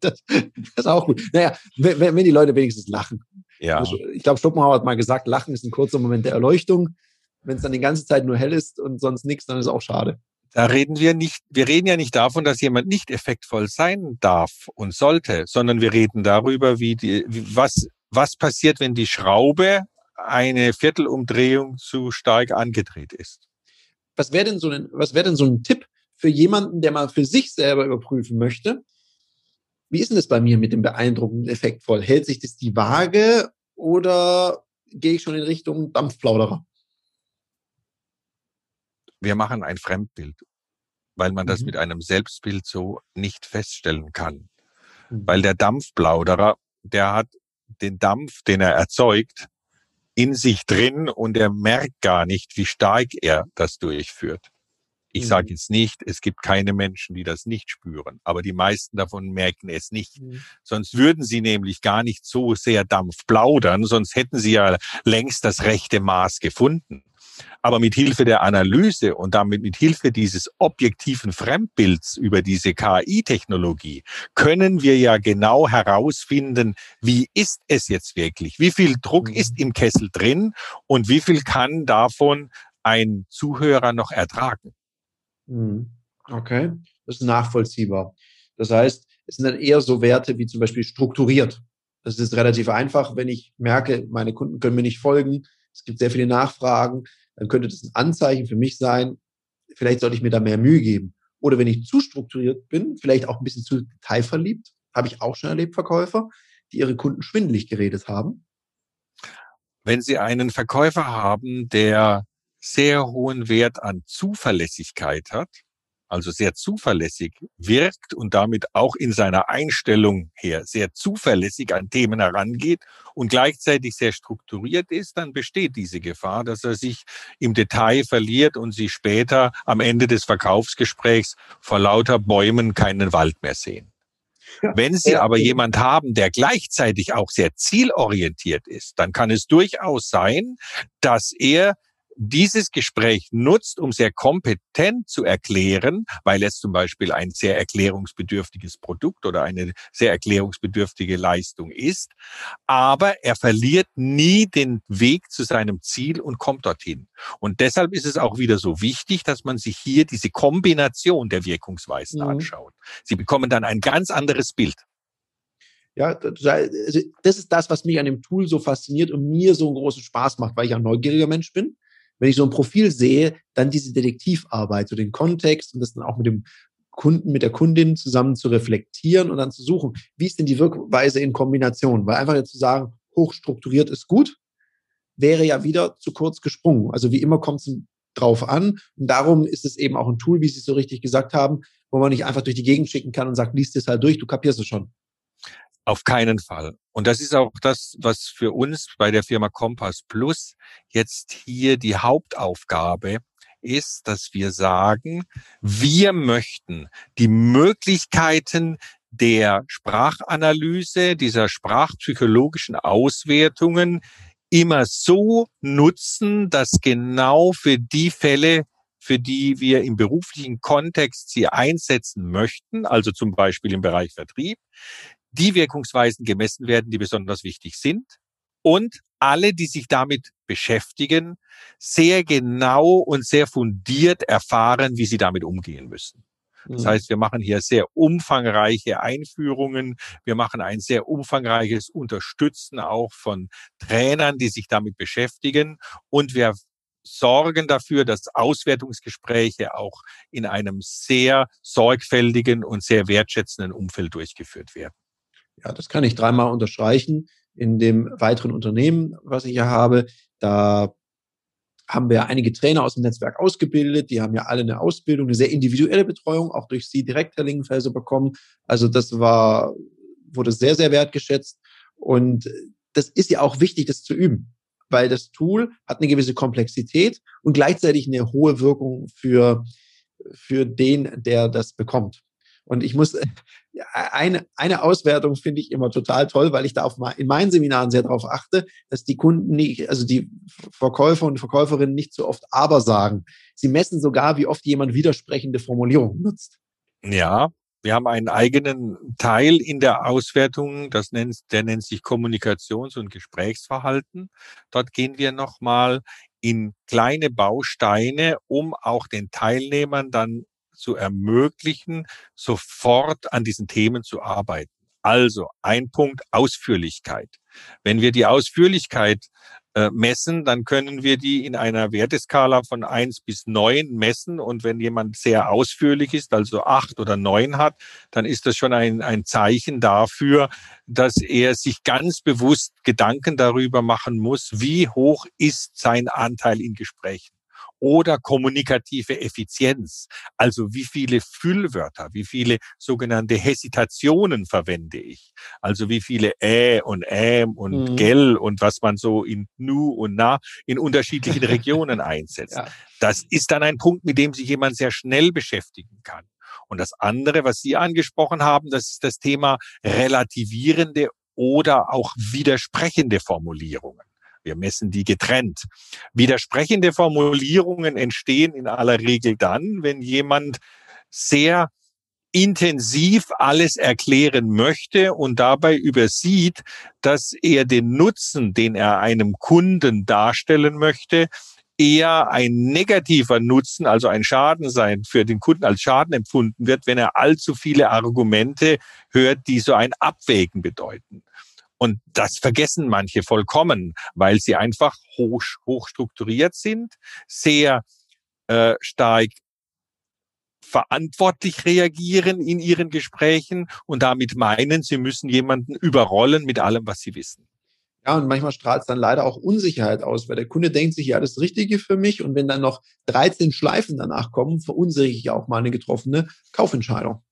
[0.00, 0.44] das, das,
[0.76, 1.22] ist auch gut.
[1.32, 3.22] Naja, wenn, wenn die Leute wenigstens lachen.
[3.60, 3.78] Ja.
[3.78, 6.96] Also, ich glaube, Schopenhauer hat mal gesagt, Lachen ist ein kurzer Moment der Erleuchtung.
[7.42, 9.72] Wenn es dann die ganze Zeit nur hell ist und sonst nichts, dann ist es
[9.72, 10.18] auch schade.
[10.54, 14.68] Da reden wir nicht, wir reden ja nicht davon, dass jemand nicht effektvoll sein darf
[14.74, 19.82] und sollte, sondern wir reden darüber, wie die, was, was passiert, wenn die Schraube
[20.14, 23.48] eine Viertelumdrehung zu stark angedreht ist.
[24.14, 25.86] Was wäre denn so ein, was wäre denn so ein Tipp,
[26.16, 28.84] für jemanden, der mal für sich selber überprüfen möchte,
[29.90, 32.02] wie ist denn das bei mir mit dem beeindruckenden effektvoll?
[32.02, 36.64] Hält sich das die Waage oder gehe ich schon in Richtung Dampfplauderer?
[39.24, 40.36] Wir machen ein Fremdbild,
[41.16, 41.48] weil man mhm.
[41.48, 44.48] das mit einem Selbstbild so nicht feststellen kann.
[45.10, 45.26] Mhm.
[45.26, 47.28] Weil der Dampfplauderer, der hat
[47.80, 49.46] den Dampf, den er erzeugt,
[50.14, 54.48] in sich drin und er merkt gar nicht, wie stark er das durchführt.
[55.16, 55.50] Ich sage mhm.
[55.50, 59.68] jetzt nicht, es gibt keine Menschen, die das nicht spüren, aber die meisten davon merken
[59.68, 60.20] es nicht.
[60.20, 60.42] Mhm.
[60.64, 65.44] Sonst würden sie nämlich gar nicht so sehr Dampf plaudern, sonst hätten sie ja längst
[65.44, 67.04] das rechte Maß gefunden.
[67.62, 74.02] Aber mit Hilfe der Analyse und damit mit Hilfe dieses objektiven Fremdbilds über diese KI-Technologie
[74.34, 78.58] können wir ja genau herausfinden, wie ist es jetzt wirklich?
[78.58, 79.34] Wie viel Druck mhm.
[79.36, 80.52] ist im Kessel drin
[80.86, 82.50] und wie viel kann davon
[82.82, 84.74] ein Zuhörer noch ertragen?
[85.46, 85.90] Mhm.
[86.30, 86.72] Okay,
[87.06, 88.14] das ist nachvollziehbar.
[88.56, 91.62] Das heißt, es sind dann eher so Werte wie zum Beispiel strukturiert.
[92.02, 95.98] Das ist relativ einfach, wenn ich merke, meine Kunden können mir nicht folgen, es gibt
[95.98, 97.04] sehr viele Nachfragen,
[97.36, 99.18] dann könnte das ein Anzeichen für mich sein,
[99.74, 101.14] vielleicht sollte ich mir da mehr Mühe geben.
[101.40, 105.36] Oder wenn ich zu strukturiert bin, vielleicht auch ein bisschen zu detailverliebt, habe ich auch
[105.36, 106.28] schon erlebt, Verkäufer,
[106.72, 108.46] die ihre Kunden schwindelig geredet haben.
[109.84, 112.24] Wenn Sie einen Verkäufer haben, der
[112.58, 115.50] sehr hohen Wert an Zuverlässigkeit hat,
[116.14, 122.20] also sehr zuverlässig wirkt und damit auch in seiner Einstellung her sehr zuverlässig an Themen
[122.20, 122.80] herangeht
[123.14, 127.02] und gleichzeitig sehr strukturiert ist, dann besteht diese Gefahr, dass er sich
[127.40, 133.42] im Detail verliert und sie später am Ende des Verkaufsgesprächs vor lauter Bäumen keinen Wald
[133.42, 133.90] mehr sehen.
[134.62, 140.08] Wenn Sie aber jemand haben, der gleichzeitig auch sehr zielorientiert ist, dann kann es durchaus
[140.08, 140.56] sein,
[141.00, 141.74] dass er
[142.16, 148.78] dieses Gespräch nutzt, um sehr kompetent zu erklären, weil es zum Beispiel ein sehr erklärungsbedürftiges
[148.78, 152.12] Produkt oder eine sehr erklärungsbedürftige Leistung ist.
[152.66, 157.08] Aber er verliert nie den Weg zu seinem Ziel und kommt dorthin.
[157.40, 161.44] Und deshalb ist es auch wieder so wichtig, dass man sich hier diese Kombination der
[161.44, 162.28] Wirkungsweisen mhm.
[162.28, 162.74] anschaut.
[163.04, 164.76] Sie bekommen dann ein ganz anderes Bild.
[165.96, 169.68] Ja, also das ist das, was mich an dem Tool so fasziniert und mir so
[169.68, 171.76] einen großen Spaß macht, weil ich ein neugieriger Mensch bin
[172.18, 176.04] wenn ich so ein Profil sehe, dann diese Detektivarbeit, so den Kontext und das dann
[176.04, 176.44] auch mit dem
[176.90, 180.58] Kunden, mit der Kundin zusammen zu reflektieren und dann zu suchen, wie ist denn die
[180.58, 182.06] Wirkweise in Kombination?
[182.06, 184.36] Weil einfach jetzt zu sagen, hochstrukturiert ist gut,
[185.16, 186.90] wäre ja wieder zu kurz gesprungen.
[186.92, 187.76] Also wie immer kommt es
[188.14, 188.78] drauf an.
[188.96, 191.60] Und darum ist es eben auch ein Tool, wie Sie es so richtig gesagt haben,
[191.90, 194.18] wo man nicht einfach durch die Gegend schicken kann und sagt, liest es halt durch,
[194.18, 194.90] du kapierst es schon.
[195.86, 196.76] Auf keinen Fall.
[196.92, 200.54] Und das ist auch das, was für uns bei der Firma Compass Plus
[200.88, 203.18] jetzt hier die Hauptaufgabe
[203.60, 205.24] ist, dass wir sagen,
[205.60, 208.78] wir möchten die Möglichkeiten
[209.10, 214.00] der Sprachanalyse, dieser sprachpsychologischen Auswertungen
[214.50, 218.64] immer so nutzen, dass genau für die Fälle,
[218.98, 224.58] für die wir im beruflichen Kontext sie einsetzen möchten, also zum Beispiel im Bereich Vertrieb,
[225.38, 228.04] die Wirkungsweisen gemessen werden, die besonders wichtig sind
[228.62, 231.36] und alle, die sich damit beschäftigen,
[231.78, 236.24] sehr genau und sehr fundiert erfahren, wie sie damit umgehen müssen.
[236.66, 236.88] Das mhm.
[236.88, 239.96] heißt, wir machen hier sehr umfangreiche Einführungen.
[240.24, 245.76] Wir machen ein sehr umfangreiches Unterstützen auch von Trainern, die sich damit beschäftigen.
[246.10, 246.54] Und wir
[247.02, 254.94] sorgen dafür, dass Auswertungsgespräche auch in einem sehr sorgfältigen und sehr wertschätzenden Umfeld durchgeführt werden.
[255.62, 257.28] Ja, das kann ich dreimal unterstreichen.
[257.54, 260.06] In dem weiteren Unternehmen, was ich hier habe,
[260.40, 260.92] da
[261.88, 264.10] haben wir einige Trainer aus dem Netzwerk ausgebildet.
[264.10, 267.44] Die haben ja alle eine Ausbildung, eine sehr individuelle Betreuung, auch durch Sie direkt, Herr
[267.44, 268.32] Lingenfelser, bekommen.
[268.66, 269.74] Also das war,
[270.32, 271.60] wurde sehr, sehr wertgeschätzt.
[271.94, 272.50] Und
[272.94, 274.54] das ist ja auch wichtig, das zu üben,
[274.88, 279.64] weil das Tool hat eine gewisse Komplexität und gleichzeitig eine hohe Wirkung für,
[280.32, 282.23] für den, der das bekommt.
[282.64, 283.16] Und ich muss,
[283.92, 287.90] eine, eine Auswertung finde ich immer total toll, weil ich da auf, in meinen Seminaren
[287.90, 290.30] sehr darauf achte, dass die Kunden nicht, also die
[290.72, 293.24] Verkäufer und Verkäuferinnen nicht so oft aber sagen.
[293.54, 296.58] Sie messen sogar, wie oft jemand widersprechende Formulierungen nutzt.
[297.04, 297.50] Ja,
[297.82, 303.10] wir haben einen eigenen Teil in der Auswertung, das nennt, der nennt sich Kommunikations- und
[303.10, 304.30] Gesprächsverhalten.
[304.70, 306.00] Dort gehen wir nochmal
[306.40, 314.22] in kleine Bausteine, um auch den Teilnehmern dann zu ermöglichen, sofort an diesen Themen zu
[314.22, 314.70] arbeiten.
[315.02, 317.28] Also ein Punkt Ausführlichkeit.
[317.82, 319.26] Wenn wir die Ausführlichkeit
[319.74, 324.40] äh, messen, dann können wir die in einer Werteskala von eins bis neun messen.
[324.40, 327.74] Und wenn jemand sehr ausführlich ist, also acht oder neun hat,
[328.12, 330.48] dann ist das schon ein, ein Zeichen dafür,
[330.86, 336.72] dass er sich ganz bewusst Gedanken darüber machen muss, wie hoch ist sein Anteil in
[336.72, 337.33] Gesprächen
[337.84, 340.06] oder kommunikative Effizienz.
[340.38, 345.34] Also wie viele Füllwörter, wie viele sogenannte Hesitationen verwende ich.
[345.60, 347.96] Also wie viele Ä und Äm und mhm.
[347.96, 352.56] Gell und was man so in Nu und Na in unterschiedlichen Regionen einsetzt.
[352.56, 352.68] Ja.
[353.00, 356.24] Das ist dann ein Punkt, mit dem sich jemand sehr schnell beschäftigen kann.
[356.68, 363.20] Und das andere, was Sie angesprochen haben, das ist das Thema relativierende oder auch widersprechende
[363.20, 364.06] Formulierungen.
[364.44, 365.64] Wir messen die getrennt.
[366.12, 370.58] Widersprechende Formulierungen entstehen in aller Regel dann, wenn jemand
[371.10, 371.70] sehr
[372.30, 376.62] intensiv alles erklären möchte und dabei übersieht,
[377.00, 381.28] dass er den Nutzen, den er einem Kunden darstellen möchte,
[381.78, 386.86] eher ein negativer Nutzen, also ein Schaden sein, für den Kunden als Schaden empfunden wird,
[386.86, 388.78] wenn er allzu viele Argumente
[389.10, 391.22] hört, die so ein Abwägen bedeuten.
[391.78, 396.94] Und das vergessen manche vollkommen, weil sie einfach hoch, hoch strukturiert sind,
[397.26, 397.82] sehr
[398.46, 399.28] äh, stark
[400.64, 407.00] verantwortlich reagieren in ihren Gesprächen und damit meinen, sie müssen jemanden überrollen mit allem, was
[407.00, 407.46] sie wissen.
[408.06, 411.06] Ja, und manchmal strahlt es dann leider auch Unsicherheit aus, weil der Kunde denkt sich,
[411.06, 412.22] ja, das Richtige für mich.
[412.22, 417.22] Und wenn dann noch 13 Schleifen danach kommen, verunsichere ich auch mal eine getroffene Kaufentscheidung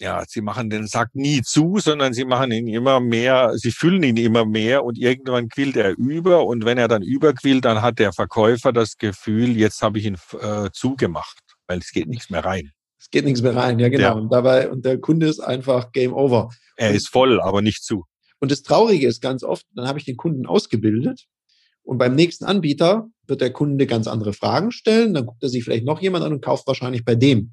[0.00, 4.02] ja, sie machen den Sack nie zu, sondern sie machen ihn immer mehr, sie füllen
[4.02, 7.98] ihn immer mehr und irgendwann quillt er über und wenn er dann überquillt, dann hat
[7.98, 12.44] der Verkäufer das Gefühl, jetzt habe ich ihn äh, zugemacht, weil es geht nichts mehr
[12.44, 12.70] rein.
[13.00, 14.02] Es geht nichts mehr rein, ja genau.
[14.02, 14.12] Ja.
[14.12, 16.50] Und dabei, und der Kunde ist einfach Game Over.
[16.76, 18.04] Er und, ist voll, aber nicht zu.
[18.40, 21.26] Und das Traurige ist ganz oft, dann habe ich den Kunden ausgebildet
[21.82, 25.64] und beim nächsten Anbieter wird der Kunde ganz andere Fragen stellen, dann guckt er sich
[25.64, 27.52] vielleicht noch jemand an und kauft wahrscheinlich bei dem.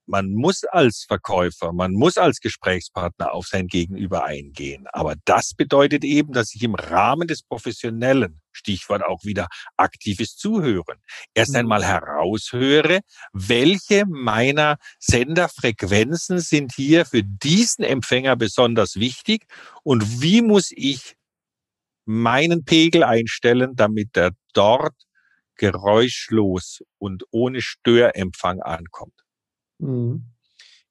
[0.08, 4.86] man muss als Verkäufer, man muss als Gesprächspartner auf sein Gegenüber eingehen.
[4.93, 9.47] Aber das bedeutet eben, dass ich im Rahmen des Professionellen, Stichwort auch wieder
[9.78, 10.99] aktives Zuhören,
[11.34, 11.58] erst mhm.
[11.58, 13.01] einmal heraushöre,
[13.34, 19.45] welche meiner Senderfrequenzen sind hier für diesen Empfänger besonders wichtig
[19.84, 21.16] und wie muss ich
[22.06, 24.95] meinen Pegel einstellen, damit er dort
[25.58, 29.24] geräuschlos und ohne Störempfang ankommt.
[29.80, 30.23] Mhm.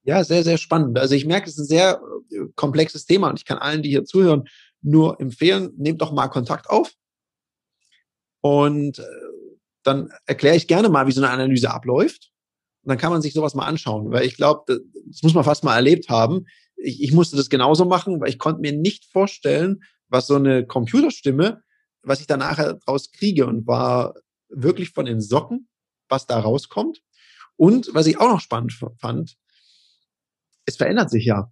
[0.02, 0.98] Ja, sehr, sehr spannend.
[0.98, 3.88] Also ich merke, es ist ein sehr äh, komplexes Thema und ich kann allen, die
[3.88, 4.44] hier zuhören,
[4.82, 6.92] nur empfehlen, nehmt doch mal Kontakt auf
[8.42, 9.02] und äh,
[9.82, 12.30] dann erkläre ich gerne mal, wie so eine Analyse abläuft.
[12.82, 15.64] Und dann kann man sich sowas mal anschauen, weil ich glaube, das muss man fast
[15.64, 16.44] mal erlebt haben.
[16.76, 20.66] Ich, ich musste das genauso machen, weil ich konnte mir nicht vorstellen, was so eine
[20.66, 21.62] Computerstimme,
[22.02, 24.14] was ich da nachher draus kriege und war
[24.50, 25.68] wirklich von den Socken,
[26.10, 27.00] was da rauskommt.
[27.56, 29.36] Und was ich auch noch spannend fand,
[30.66, 31.50] es verändert sich ja.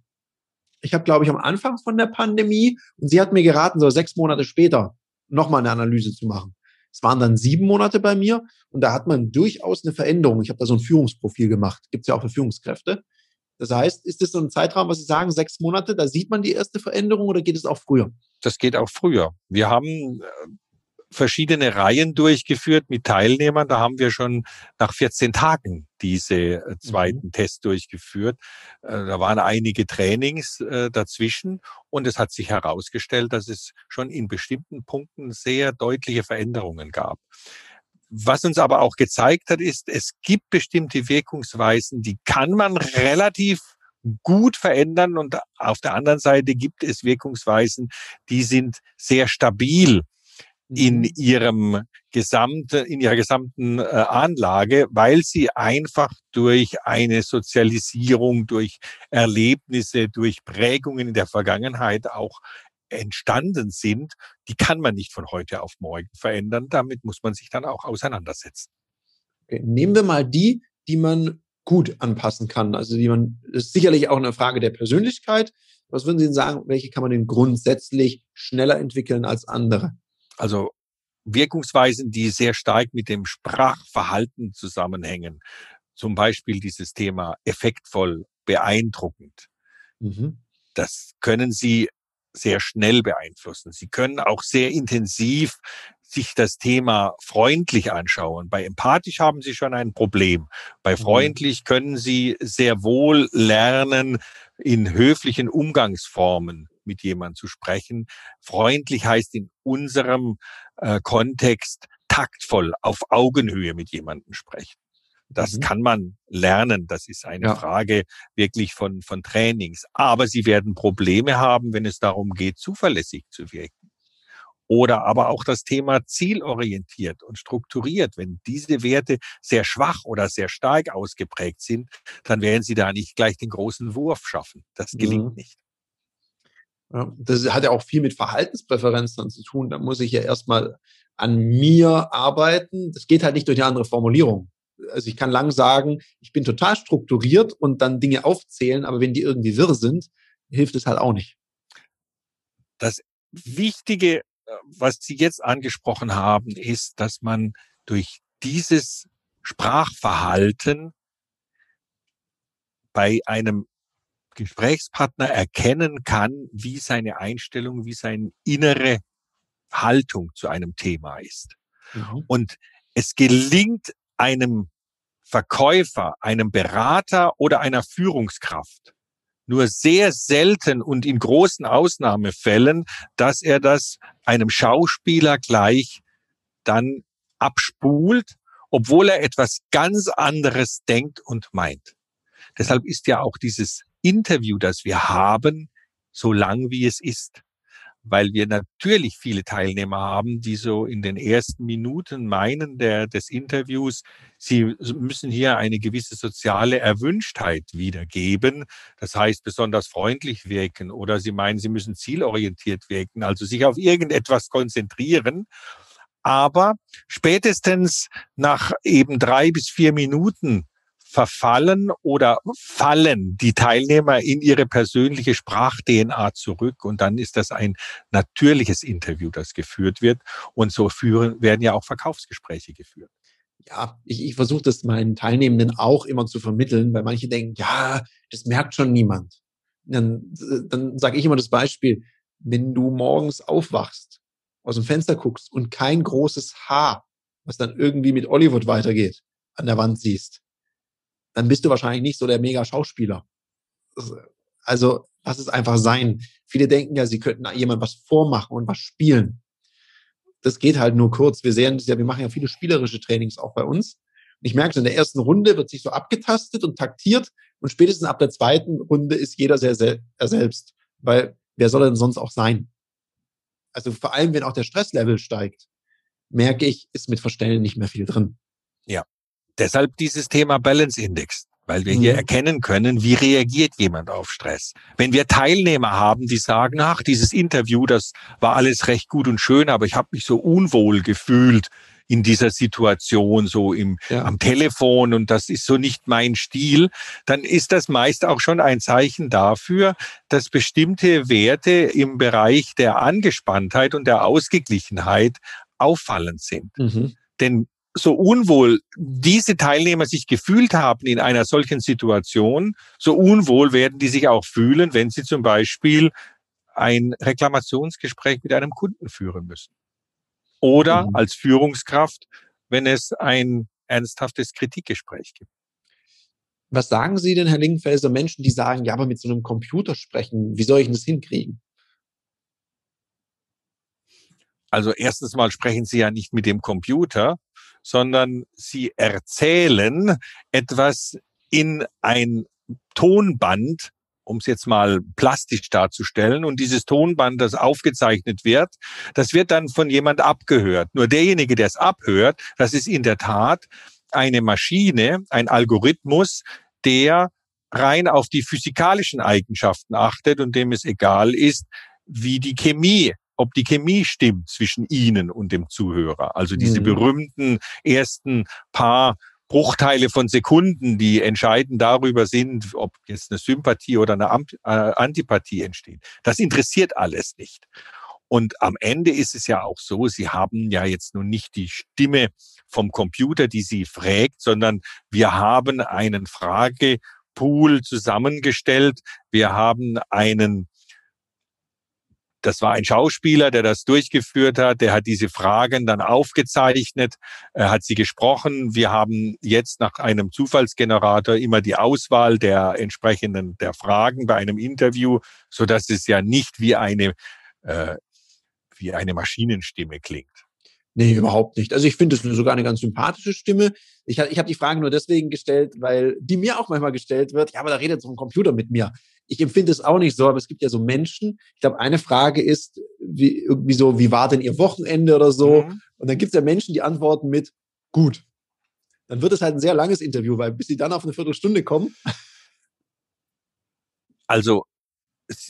[0.81, 3.89] Ich habe, glaube ich, am Anfang von der Pandemie, und sie hat mir geraten, so
[3.89, 4.97] sechs Monate später
[5.29, 6.55] nochmal eine Analyse zu machen.
[6.91, 10.41] Es waren dann sieben Monate bei mir und da hat man durchaus eine Veränderung.
[10.43, 11.83] Ich habe da so ein Führungsprofil gemacht.
[11.89, 13.03] Gibt es ja auch für Führungskräfte.
[13.57, 16.41] Das heißt, ist das so ein Zeitraum, was Sie sagen, sechs Monate, da sieht man
[16.41, 18.11] die erste Veränderung oder geht es auch früher?
[18.41, 19.31] Das geht auch früher.
[19.49, 20.47] Wir haben äh,
[21.13, 23.67] verschiedene Reihen durchgeführt mit Teilnehmern.
[23.67, 24.43] Da haben wir schon
[24.79, 27.31] nach 14 Tagen diese äh, zweiten mhm.
[27.31, 28.37] Test durchgeführt.
[28.81, 34.09] Äh, da waren einige Trainings äh, dazwischen und es hat sich herausgestellt, dass es schon
[34.09, 37.19] in bestimmten Punkten sehr deutliche Veränderungen gab.
[38.09, 43.59] Was uns aber auch gezeigt hat, ist, es gibt bestimmte Wirkungsweisen, die kann man relativ
[44.21, 47.89] gut verändern und auf der anderen Seite gibt es Wirkungsweisen,
[48.29, 50.01] die sind sehr stabil
[50.75, 51.09] in mhm.
[51.15, 60.09] ihrem gesamte, in ihrer gesamten äh, Anlage, weil sie einfach durch eine Sozialisierung, durch Erlebnisse,
[60.09, 62.39] durch Prägungen in der Vergangenheit auch
[62.89, 64.13] entstanden sind,
[64.47, 66.67] die kann man nicht von heute auf morgen verändern.
[66.69, 68.71] Damit muss man sich dann auch auseinandersetzen.
[69.45, 69.61] Okay.
[69.65, 72.75] Nehmen wir mal die, die man gut anpassen kann.
[72.75, 75.51] Also die man, das ist sicherlich auch eine Frage der Persönlichkeit.
[75.89, 79.93] Was würden Sie denn sagen, welche kann man denn grundsätzlich schneller entwickeln als andere?
[80.37, 80.71] Also
[81.25, 85.39] Wirkungsweisen, die sehr stark mit dem Sprachverhalten zusammenhängen.
[85.95, 89.47] Zum Beispiel dieses Thema effektvoll, beeindruckend.
[89.99, 90.39] Mhm.
[90.73, 91.89] Das können Sie
[92.33, 93.71] sehr schnell beeinflussen.
[93.71, 95.57] Sie können auch sehr intensiv
[96.01, 98.49] sich das Thema freundlich anschauen.
[98.49, 100.47] Bei empathisch haben Sie schon ein Problem.
[100.81, 100.97] Bei mhm.
[100.97, 104.19] freundlich können Sie sehr wohl lernen,
[104.57, 108.05] in höflichen Umgangsformen mit jemandem zu sprechen.
[108.41, 110.37] Freundlich heißt in unserem
[110.77, 114.77] äh, Kontext taktvoll, auf Augenhöhe mit jemandem sprechen.
[115.29, 115.59] Das mhm.
[115.61, 116.87] kann man lernen.
[116.87, 117.55] Das ist eine ja.
[117.55, 118.03] Frage
[118.35, 119.83] wirklich von, von Trainings.
[119.93, 123.91] Aber sie werden Probleme haben, wenn es darum geht, zuverlässig zu wirken.
[124.67, 128.17] Oder aber auch das Thema zielorientiert und strukturiert.
[128.17, 131.89] Wenn diese Werte sehr schwach oder sehr stark ausgeprägt sind,
[132.23, 134.63] dann werden sie da nicht gleich den großen Wurf schaffen.
[134.75, 135.35] Das gelingt mhm.
[135.35, 135.57] nicht.
[137.17, 139.69] Das hat ja auch viel mit Verhaltenspräferenzen zu tun.
[139.69, 140.77] Da muss ich ja erstmal
[141.17, 142.91] an mir arbeiten.
[142.91, 144.49] Das geht halt nicht durch eine andere Formulierung.
[144.91, 149.13] Also ich kann lang sagen, ich bin total strukturiert und dann Dinge aufzählen, aber wenn
[149.13, 150.07] die irgendwie wirr sind,
[150.49, 151.37] hilft es halt auch nicht.
[152.77, 154.21] Das Wichtige, äh,
[154.65, 157.53] was Sie jetzt angesprochen haben, ist, dass man
[157.85, 159.07] durch dieses
[159.41, 160.93] Sprachverhalten
[162.93, 163.67] bei einem
[164.35, 168.99] Gesprächspartner erkennen kann, wie seine Einstellung, wie seine innere
[169.71, 171.55] Haltung zu einem Thema ist.
[171.93, 172.23] Mhm.
[172.27, 172.55] Und
[172.93, 174.69] es gelingt einem
[175.23, 178.93] Verkäufer, einem Berater oder einer Führungskraft
[179.45, 185.99] nur sehr selten und in großen Ausnahmefällen, dass er das einem Schauspieler gleich
[186.63, 187.03] dann
[187.39, 188.35] abspult,
[188.69, 191.95] obwohl er etwas ganz anderes denkt und meint.
[192.57, 195.69] Deshalb ist ja auch dieses Interview, das wir haben,
[196.11, 197.41] so lang wie es ist.
[198.05, 203.29] Weil wir natürlich viele Teilnehmer haben, die so in den ersten Minuten meinen der, des
[203.29, 204.03] Interviews,
[204.37, 208.65] sie müssen hier eine gewisse soziale Erwünschtheit wiedergeben.
[208.99, 213.77] Das heißt, besonders freundlich wirken oder sie meinen, sie müssen zielorientiert wirken, also sich auf
[213.77, 215.47] irgendetwas konzentrieren.
[216.23, 216.75] Aber
[217.07, 220.65] spätestens nach eben drei bis vier Minuten
[221.13, 227.75] verfallen oder fallen die Teilnehmer in ihre persönliche Sprach-DNA zurück und dann ist das ein
[228.11, 230.21] natürliches Interview, das geführt wird
[230.55, 233.11] und so führen, werden ja auch Verkaufsgespräche geführt.
[233.69, 238.03] Ja, ich, ich versuche das meinen Teilnehmenden auch immer zu vermitteln, weil manche denken, ja,
[238.31, 239.39] das merkt schon niemand.
[239.85, 240.33] Dann,
[240.67, 242.03] dann sage ich immer das Beispiel,
[242.39, 244.19] wenn du morgens aufwachst,
[244.63, 247.05] aus dem Fenster guckst und kein großes Haar,
[247.45, 249.21] was dann irgendwie mit Hollywood weitergeht,
[249.55, 250.42] an der Wand siehst,
[251.33, 253.25] dann bist du wahrscheinlich nicht so der Mega-Schauspieler.
[254.63, 256.21] Also lass es einfach sein.
[256.45, 259.41] Viele denken ja, sie könnten jemand was vormachen und was spielen.
[260.41, 261.43] Das geht halt nur kurz.
[261.43, 263.95] Wir sehen ja, wir machen ja viele spielerische Trainings auch bei uns.
[263.95, 267.29] Und ich merke, in der ersten Runde wird sich so abgetastet und taktiert
[267.59, 270.75] und spätestens ab der zweiten Runde ist jeder sehr sel er selbst.
[270.99, 272.69] Weil wer soll denn sonst auch sein?
[273.71, 275.67] Also vor allem, wenn auch der Stresslevel steigt,
[276.29, 278.37] merke ich, ist mit Verstellen nicht mehr viel drin.
[278.85, 279.03] Ja.
[279.57, 281.99] Deshalb dieses Thema Balance Index, weil wir mhm.
[281.99, 284.73] hier erkennen können, wie reagiert jemand auf Stress.
[284.97, 289.39] Wenn wir Teilnehmer haben, die sagen, ach, dieses Interview, das war alles recht gut und
[289.39, 291.67] schön, aber ich habe mich so unwohl gefühlt
[292.07, 294.25] in dieser Situation, so im, ja.
[294.25, 296.89] am Telefon und das ist so nicht mein Stil,
[297.25, 299.95] dann ist das meist auch schon ein Zeichen dafür,
[300.29, 305.37] dass bestimmte Werte im Bereich der Angespanntheit und der Ausgeglichenheit
[305.77, 306.77] auffallend sind.
[306.77, 307.15] Mhm.
[307.39, 313.99] Denn so unwohl diese Teilnehmer sich gefühlt haben in einer solchen Situation, so unwohl werden
[313.99, 316.11] die sich auch fühlen, wenn sie zum Beispiel
[316.73, 319.73] ein Reklamationsgespräch mit einem Kunden führen müssen.
[320.59, 321.15] Oder mhm.
[321.15, 322.27] als Führungskraft,
[322.69, 325.51] wenn es ein ernsthaftes Kritikgespräch gibt.
[326.71, 329.93] Was sagen Sie denn, Herr Lingenfelser, Menschen, die sagen, ja, aber mit so einem Computer
[329.93, 331.61] sprechen, wie soll ich denn das hinkriegen?
[334.71, 337.37] Also erstens mal sprechen Sie ja nicht mit dem Computer,
[337.83, 340.17] sondern Sie erzählen
[340.51, 341.17] etwas
[341.49, 342.45] in ein
[342.95, 343.89] Tonband,
[344.23, 346.45] um es jetzt mal plastisch darzustellen.
[346.45, 348.73] Und dieses Tonband, das aufgezeichnet wird,
[349.13, 350.89] das wird dann von jemand abgehört.
[350.93, 353.65] Nur derjenige, der es abhört, das ist in der Tat
[354.11, 356.41] eine Maschine, ein Algorithmus,
[356.85, 357.29] der
[357.71, 361.65] rein auf die physikalischen Eigenschaften achtet und dem es egal ist,
[362.05, 366.35] wie die Chemie ob die Chemie stimmt zwischen Ihnen und dem Zuhörer.
[366.35, 366.83] Also diese mhm.
[366.85, 369.15] berühmten ersten paar
[369.47, 375.61] Bruchteile von Sekunden, die entscheidend darüber sind, ob jetzt eine Sympathie oder eine äh, Antipathie
[375.61, 375.99] entsteht.
[376.23, 377.65] Das interessiert alles nicht.
[378.27, 381.69] Und am Ende ist es ja auch so, Sie haben ja jetzt nun nicht die
[381.69, 382.29] Stimme
[382.67, 384.81] vom Computer, die Sie fragt, sondern
[385.11, 389.01] wir haben einen Fragepool zusammengestellt.
[389.29, 390.67] Wir haben einen
[392.45, 394.81] das war ein Schauspieler, der das durchgeführt hat.
[394.81, 397.15] Der hat diese Fragen dann aufgezeichnet,
[397.53, 398.75] er hat sie gesprochen.
[398.75, 404.57] Wir haben jetzt nach einem Zufallsgenerator immer die Auswahl der entsprechenden der Fragen bei einem
[404.57, 405.19] Interview,
[405.49, 407.13] so dass es ja nicht wie eine
[407.63, 407.95] äh,
[408.77, 410.43] wie eine Maschinenstimme klingt.
[410.95, 411.73] Nee, überhaupt nicht.
[411.73, 413.73] Also ich finde es sogar eine ganz sympathische Stimme.
[414.05, 417.53] Ich, ich habe die Frage nur deswegen gestellt, weil die mir auch manchmal gestellt wird,
[417.53, 418.91] ja, aber da redet so ein Computer mit mir.
[419.27, 421.37] Ich empfinde es auch nicht so, aber es gibt ja so Menschen.
[421.55, 425.63] Ich glaube, eine Frage ist, wie, irgendwie so, wie war denn Ihr Wochenende oder so?
[425.63, 425.81] Mhm.
[425.97, 427.51] Und dann gibt es ja Menschen, die antworten mit
[427.91, 428.23] gut.
[429.07, 431.63] Dann wird es halt ein sehr langes Interview, weil bis sie dann auf eine Viertelstunde
[431.63, 431.95] kommen.
[434.27, 434.65] Also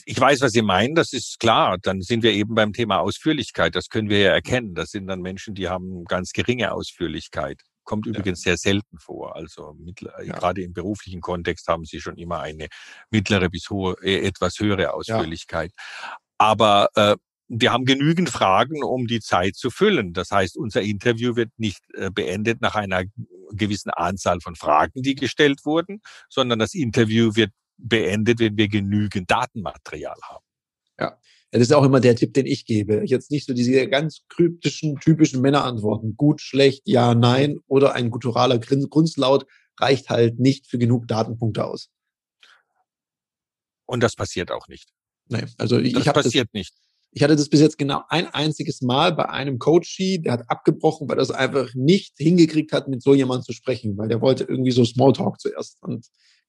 [0.04, 1.78] ich weiß, was Sie meinen, das ist klar.
[1.80, 3.74] Dann sind wir eben beim Thema Ausführlichkeit.
[3.74, 4.74] Das können wir ja erkennen.
[4.74, 7.62] Das sind dann Menschen, die haben ganz geringe Ausführlichkeit.
[7.84, 8.56] Kommt übrigens ja.
[8.56, 9.36] sehr selten vor.
[9.36, 10.34] Also mittler, ja.
[10.34, 12.68] gerade im beruflichen Kontext haben Sie schon immer eine
[13.10, 15.72] mittlere bis hohe, äh, etwas höhere Ausführlichkeit.
[15.76, 16.16] Ja.
[16.38, 17.16] Aber äh,
[17.48, 20.12] wir haben genügend Fragen, um die Zeit zu füllen.
[20.12, 23.04] Das heißt, unser Interview wird nicht äh, beendet nach einer
[23.52, 29.30] gewissen Anzahl von Fragen, die gestellt wurden, sondern das Interview wird beendet, wenn wir genügend
[29.30, 30.44] Datenmaterial haben.
[30.98, 31.18] Ja.
[31.54, 33.02] Das ist auch immer der Tipp, den ich gebe.
[33.04, 36.16] Jetzt nicht so diese ganz kryptischen, typischen Männerantworten.
[36.16, 39.46] Gut, schlecht, ja, nein oder ein gutturaler Grunzlaut
[39.78, 41.90] reicht halt nicht für genug Datenpunkte aus.
[43.86, 44.88] Und das passiert auch nicht.
[45.28, 46.74] Nein, also ich, das ich passiert das, nicht.
[47.12, 51.08] Ich hatte das bis jetzt genau ein einziges Mal bei einem Coachie, der hat abgebrochen,
[51.08, 54.42] weil er es einfach nicht hingekriegt hat, mit so jemandem zu sprechen, weil der wollte
[54.42, 55.80] irgendwie so Smalltalk zuerst.
[55.82, 56.04] Und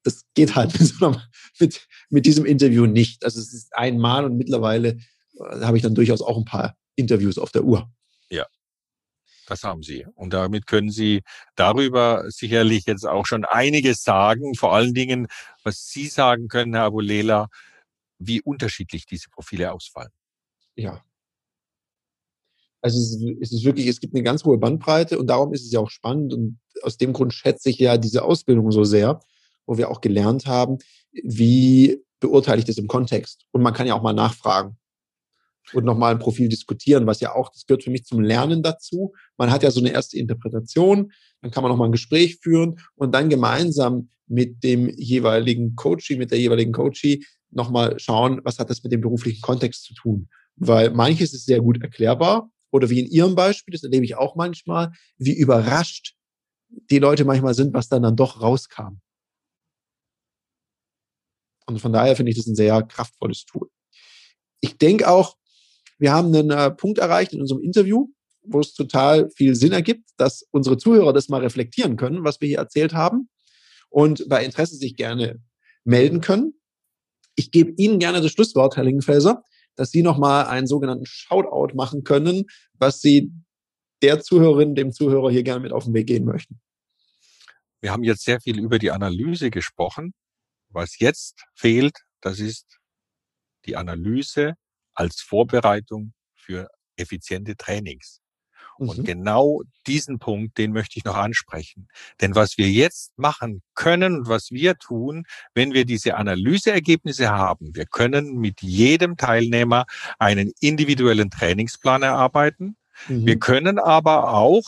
[0.06, 1.16] das geht halt mit, so
[1.60, 3.26] mit, mit diesem Interview nicht.
[3.26, 5.00] Also es ist einmal und mittlerweile
[5.40, 7.92] äh, habe ich dann durchaus auch ein paar Interviews auf der Uhr.
[8.30, 8.46] Ja,
[9.48, 10.06] das haben Sie.
[10.14, 11.24] Und damit können Sie
[11.56, 14.54] darüber sicherlich jetzt auch schon einiges sagen.
[14.56, 15.28] Vor allen Dingen,
[15.64, 17.48] was Sie sagen können, Herr Abulela,
[18.20, 20.12] wie unterschiedlich diese Profile ausfallen.
[20.76, 21.04] Ja.
[22.82, 23.00] Also
[23.42, 25.90] es ist wirklich, es gibt eine ganz hohe Bandbreite und darum ist es ja auch
[25.90, 29.20] spannend und aus dem Grund schätze ich ja diese Ausbildung so sehr,
[29.66, 30.78] wo wir auch gelernt haben,
[31.12, 33.46] wie beurteile ich das im Kontext.
[33.52, 34.78] Und man kann ja auch mal nachfragen
[35.74, 39.14] und nochmal ein Profil diskutieren, was ja auch, das gehört für mich zum Lernen dazu.
[39.38, 41.12] Man hat ja so eine erste Interpretation,
[41.42, 46.32] dann kann man nochmal ein Gespräch führen und dann gemeinsam mit dem jeweiligen Coachie, mit
[46.32, 50.30] der jeweiligen Coachie nochmal schauen, was hat das mit dem beruflichen Kontext zu tun.
[50.56, 54.36] Weil manches ist sehr gut erklärbar oder wie in Ihrem Beispiel, das erlebe ich auch
[54.36, 56.16] manchmal, wie überrascht
[56.90, 59.00] die Leute manchmal sind, was dann dann doch rauskam.
[61.68, 63.70] Und von daher finde ich das ein sehr kraftvolles Tool.
[64.62, 65.36] Ich denke auch,
[65.98, 68.08] wir haben einen äh, Punkt erreicht in unserem Interview,
[68.44, 72.48] wo es total viel Sinn ergibt, dass unsere Zuhörer das mal reflektieren können, was wir
[72.48, 73.30] hier erzählt haben
[73.90, 75.42] und bei Interesse sich gerne
[75.84, 76.54] melden können.
[77.36, 79.44] Ich gebe Ihnen gerne das Schlusswort, Herr Lingenfelser,
[79.76, 83.32] dass Sie nochmal einen sogenannten Shoutout machen können, was Sie
[84.02, 86.60] der Zuhörerin, dem Zuhörer hier gerne mit auf den Weg gehen möchten.
[87.82, 90.14] Wir haben jetzt sehr viel über die Analyse gesprochen.
[90.76, 92.80] Was jetzt fehlt, das ist
[93.66, 94.56] die Analyse
[94.94, 96.68] als Vorbereitung für
[96.98, 98.20] effiziente Trainings.
[98.78, 99.04] Und mhm.
[99.06, 101.88] genau diesen Punkt, den möchte ich noch ansprechen.
[102.20, 105.24] Denn was wir jetzt machen können und was wir tun,
[105.54, 109.86] wenn wir diese Analyseergebnisse haben, wir können mit jedem Teilnehmer
[110.20, 112.76] einen individuellen Trainingsplan erarbeiten.
[113.08, 113.26] Mhm.
[113.26, 114.66] Wir können aber auch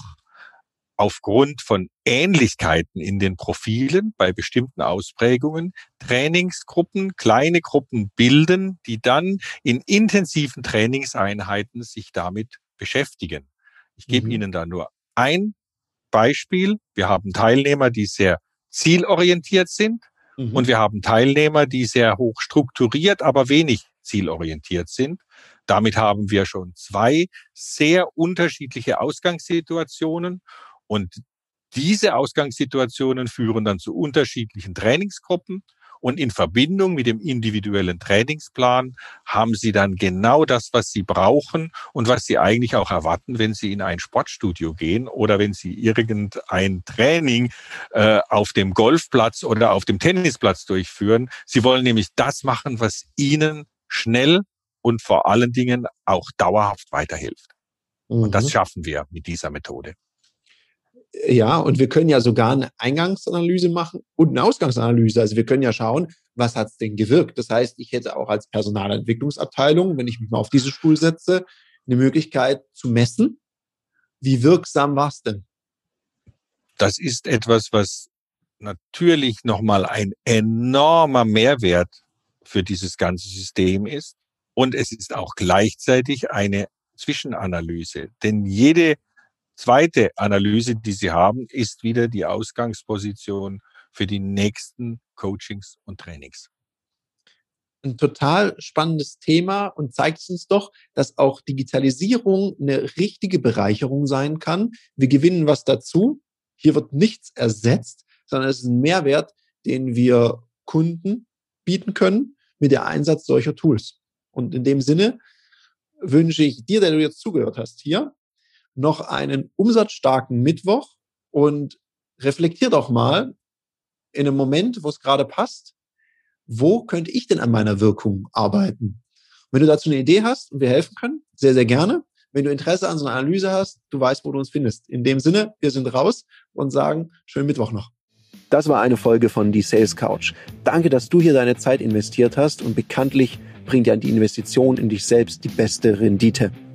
[0.97, 9.37] aufgrund von Ähnlichkeiten in den Profilen bei bestimmten Ausprägungen Trainingsgruppen, kleine Gruppen bilden, die dann
[9.63, 13.47] in intensiven Trainingseinheiten sich damit beschäftigen.
[13.95, 14.31] Ich gebe mhm.
[14.33, 15.53] Ihnen da nur ein
[16.11, 16.77] Beispiel.
[16.95, 18.39] Wir haben Teilnehmer, die sehr
[18.69, 20.03] zielorientiert sind
[20.37, 20.53] mhm.
[20.53, 25.21] und wir haben Teilnehmer, die sehr hoch strukturiert, aber wenig zielorientiert sind.
[25.65, 30.41] Damit haben wir schon zwei sehr unterschiedliche Ausgangssituationen
[30.87, 31.21] und
[31.75, 35.63] diese Ausgangssituationen führen dann zu unterschiedlichen Trainingsgruppen
[35.99, 41.71] und in Verbindung mit dem individuellen Trainingsplan haben Sie dann genau das, was Sie brauchen
[41.93, 45.73] und was Sie eigentlich auch erwarten, wenn Sie in ein Sportstudio gehen oder wenn Sie
[45.73, 47.51] irgendein Training
[47.91, 51.29] äh, auf dem Golfplatz oder auf dem Tennisplatz durchführen.
[51.45, 54.41] Sie wollen nämlich das machen, was Ihnen schnell
[54.81, 57.51] und vor allen Dingen auch dauerhaft weiterhilft.
[58.07, 58.23] Mhm.
[58.23, 58.49] Und das mhm.
[58.49, 59.93] schaffen wir mit dieser Methode.
[61.25, 65.21] Ja, und wir können ja sogar eine Eingangsanalyse machen und eine Ausgangsanalyse.
[65.21, 67.37] Also wir können ja schauen, was hat es denn gewirkt.
[67.37, 71.45] Das heißt, ich hätte auch als Personalentwicklungsabteilung, wenn ich mich mal auf diese Stuhl setze,
[71.87, 73.39] eine Möglichkeit zu messen,
[74.19, 75.45] wie wirksam war es denn?
[76.77, 78.09] Das ist etwas, was
[78.59, 82.03] natürlich nochmal ein enormer Mehrwert
[82.43, 84.15] für dieses ganze System ist.
[84.53, 88.09] Und es ist auch gleichzeitig eine Zwischenanalyse.
[88.23, 88.95] Denn jede
[89.57, 93.59] zweite Analyse, die Sie haben, ist wieder die Ausgangsposition
[93.91, 96.49] für die nächsten Coachings und Trainings.
[97.83, 104.39] Ein total spannendes Thema und zeigt uns doch, dass auch Digitalisierung eine richtige Bereicherung sein
[104.39, 104.71] kann.
[104.95, 106.21] Wir gewinnen was dazu.
[106.55, 109.33] Hier wird nichts ersetzt, sondern es ist ein Mehrwert,
[109.65, 111.27] den wir Kunden
[111.65, 113.99] bieten können mit der Einsatz solcher Tools.
[114.31, 115.19] Und in dem Sinne
[115.99, 118.13] wünsche ich dir, der du jetzt zugehört hast, hier
[118.77, 120.95] noch einen umsatzstarken Mittwoch
[121.31, 121.79] und
[122.19, 123.35] reflektier doch mal
[124.11, 125.73] in einem Moment, wo es gerade passt,
[126.45, 129.01] wo könnte ich denn an meiner Wirkung arbeiten?
[129.51, 132.03] Wenn du dazu eine Idee hast und wir helfen können, sehr, sehr gerne.
[132.31, 134.89] Wenn du Interesse an so einer Analyse hast, du weißt, wo du uns findest.
[134.89, 137.91] In dem Sinne, wir sind raus und sagen, schönen Mittwoch noch.
[138.49, 140.33] Das war eine Folge von Die Sales Couch.
[140.63, 144.89] Danke, dass du hier deine Zeit investiert hast und bekanntlich bringt ja die Investition in
[144.89, 146.51] dich selbst die beste Rendite.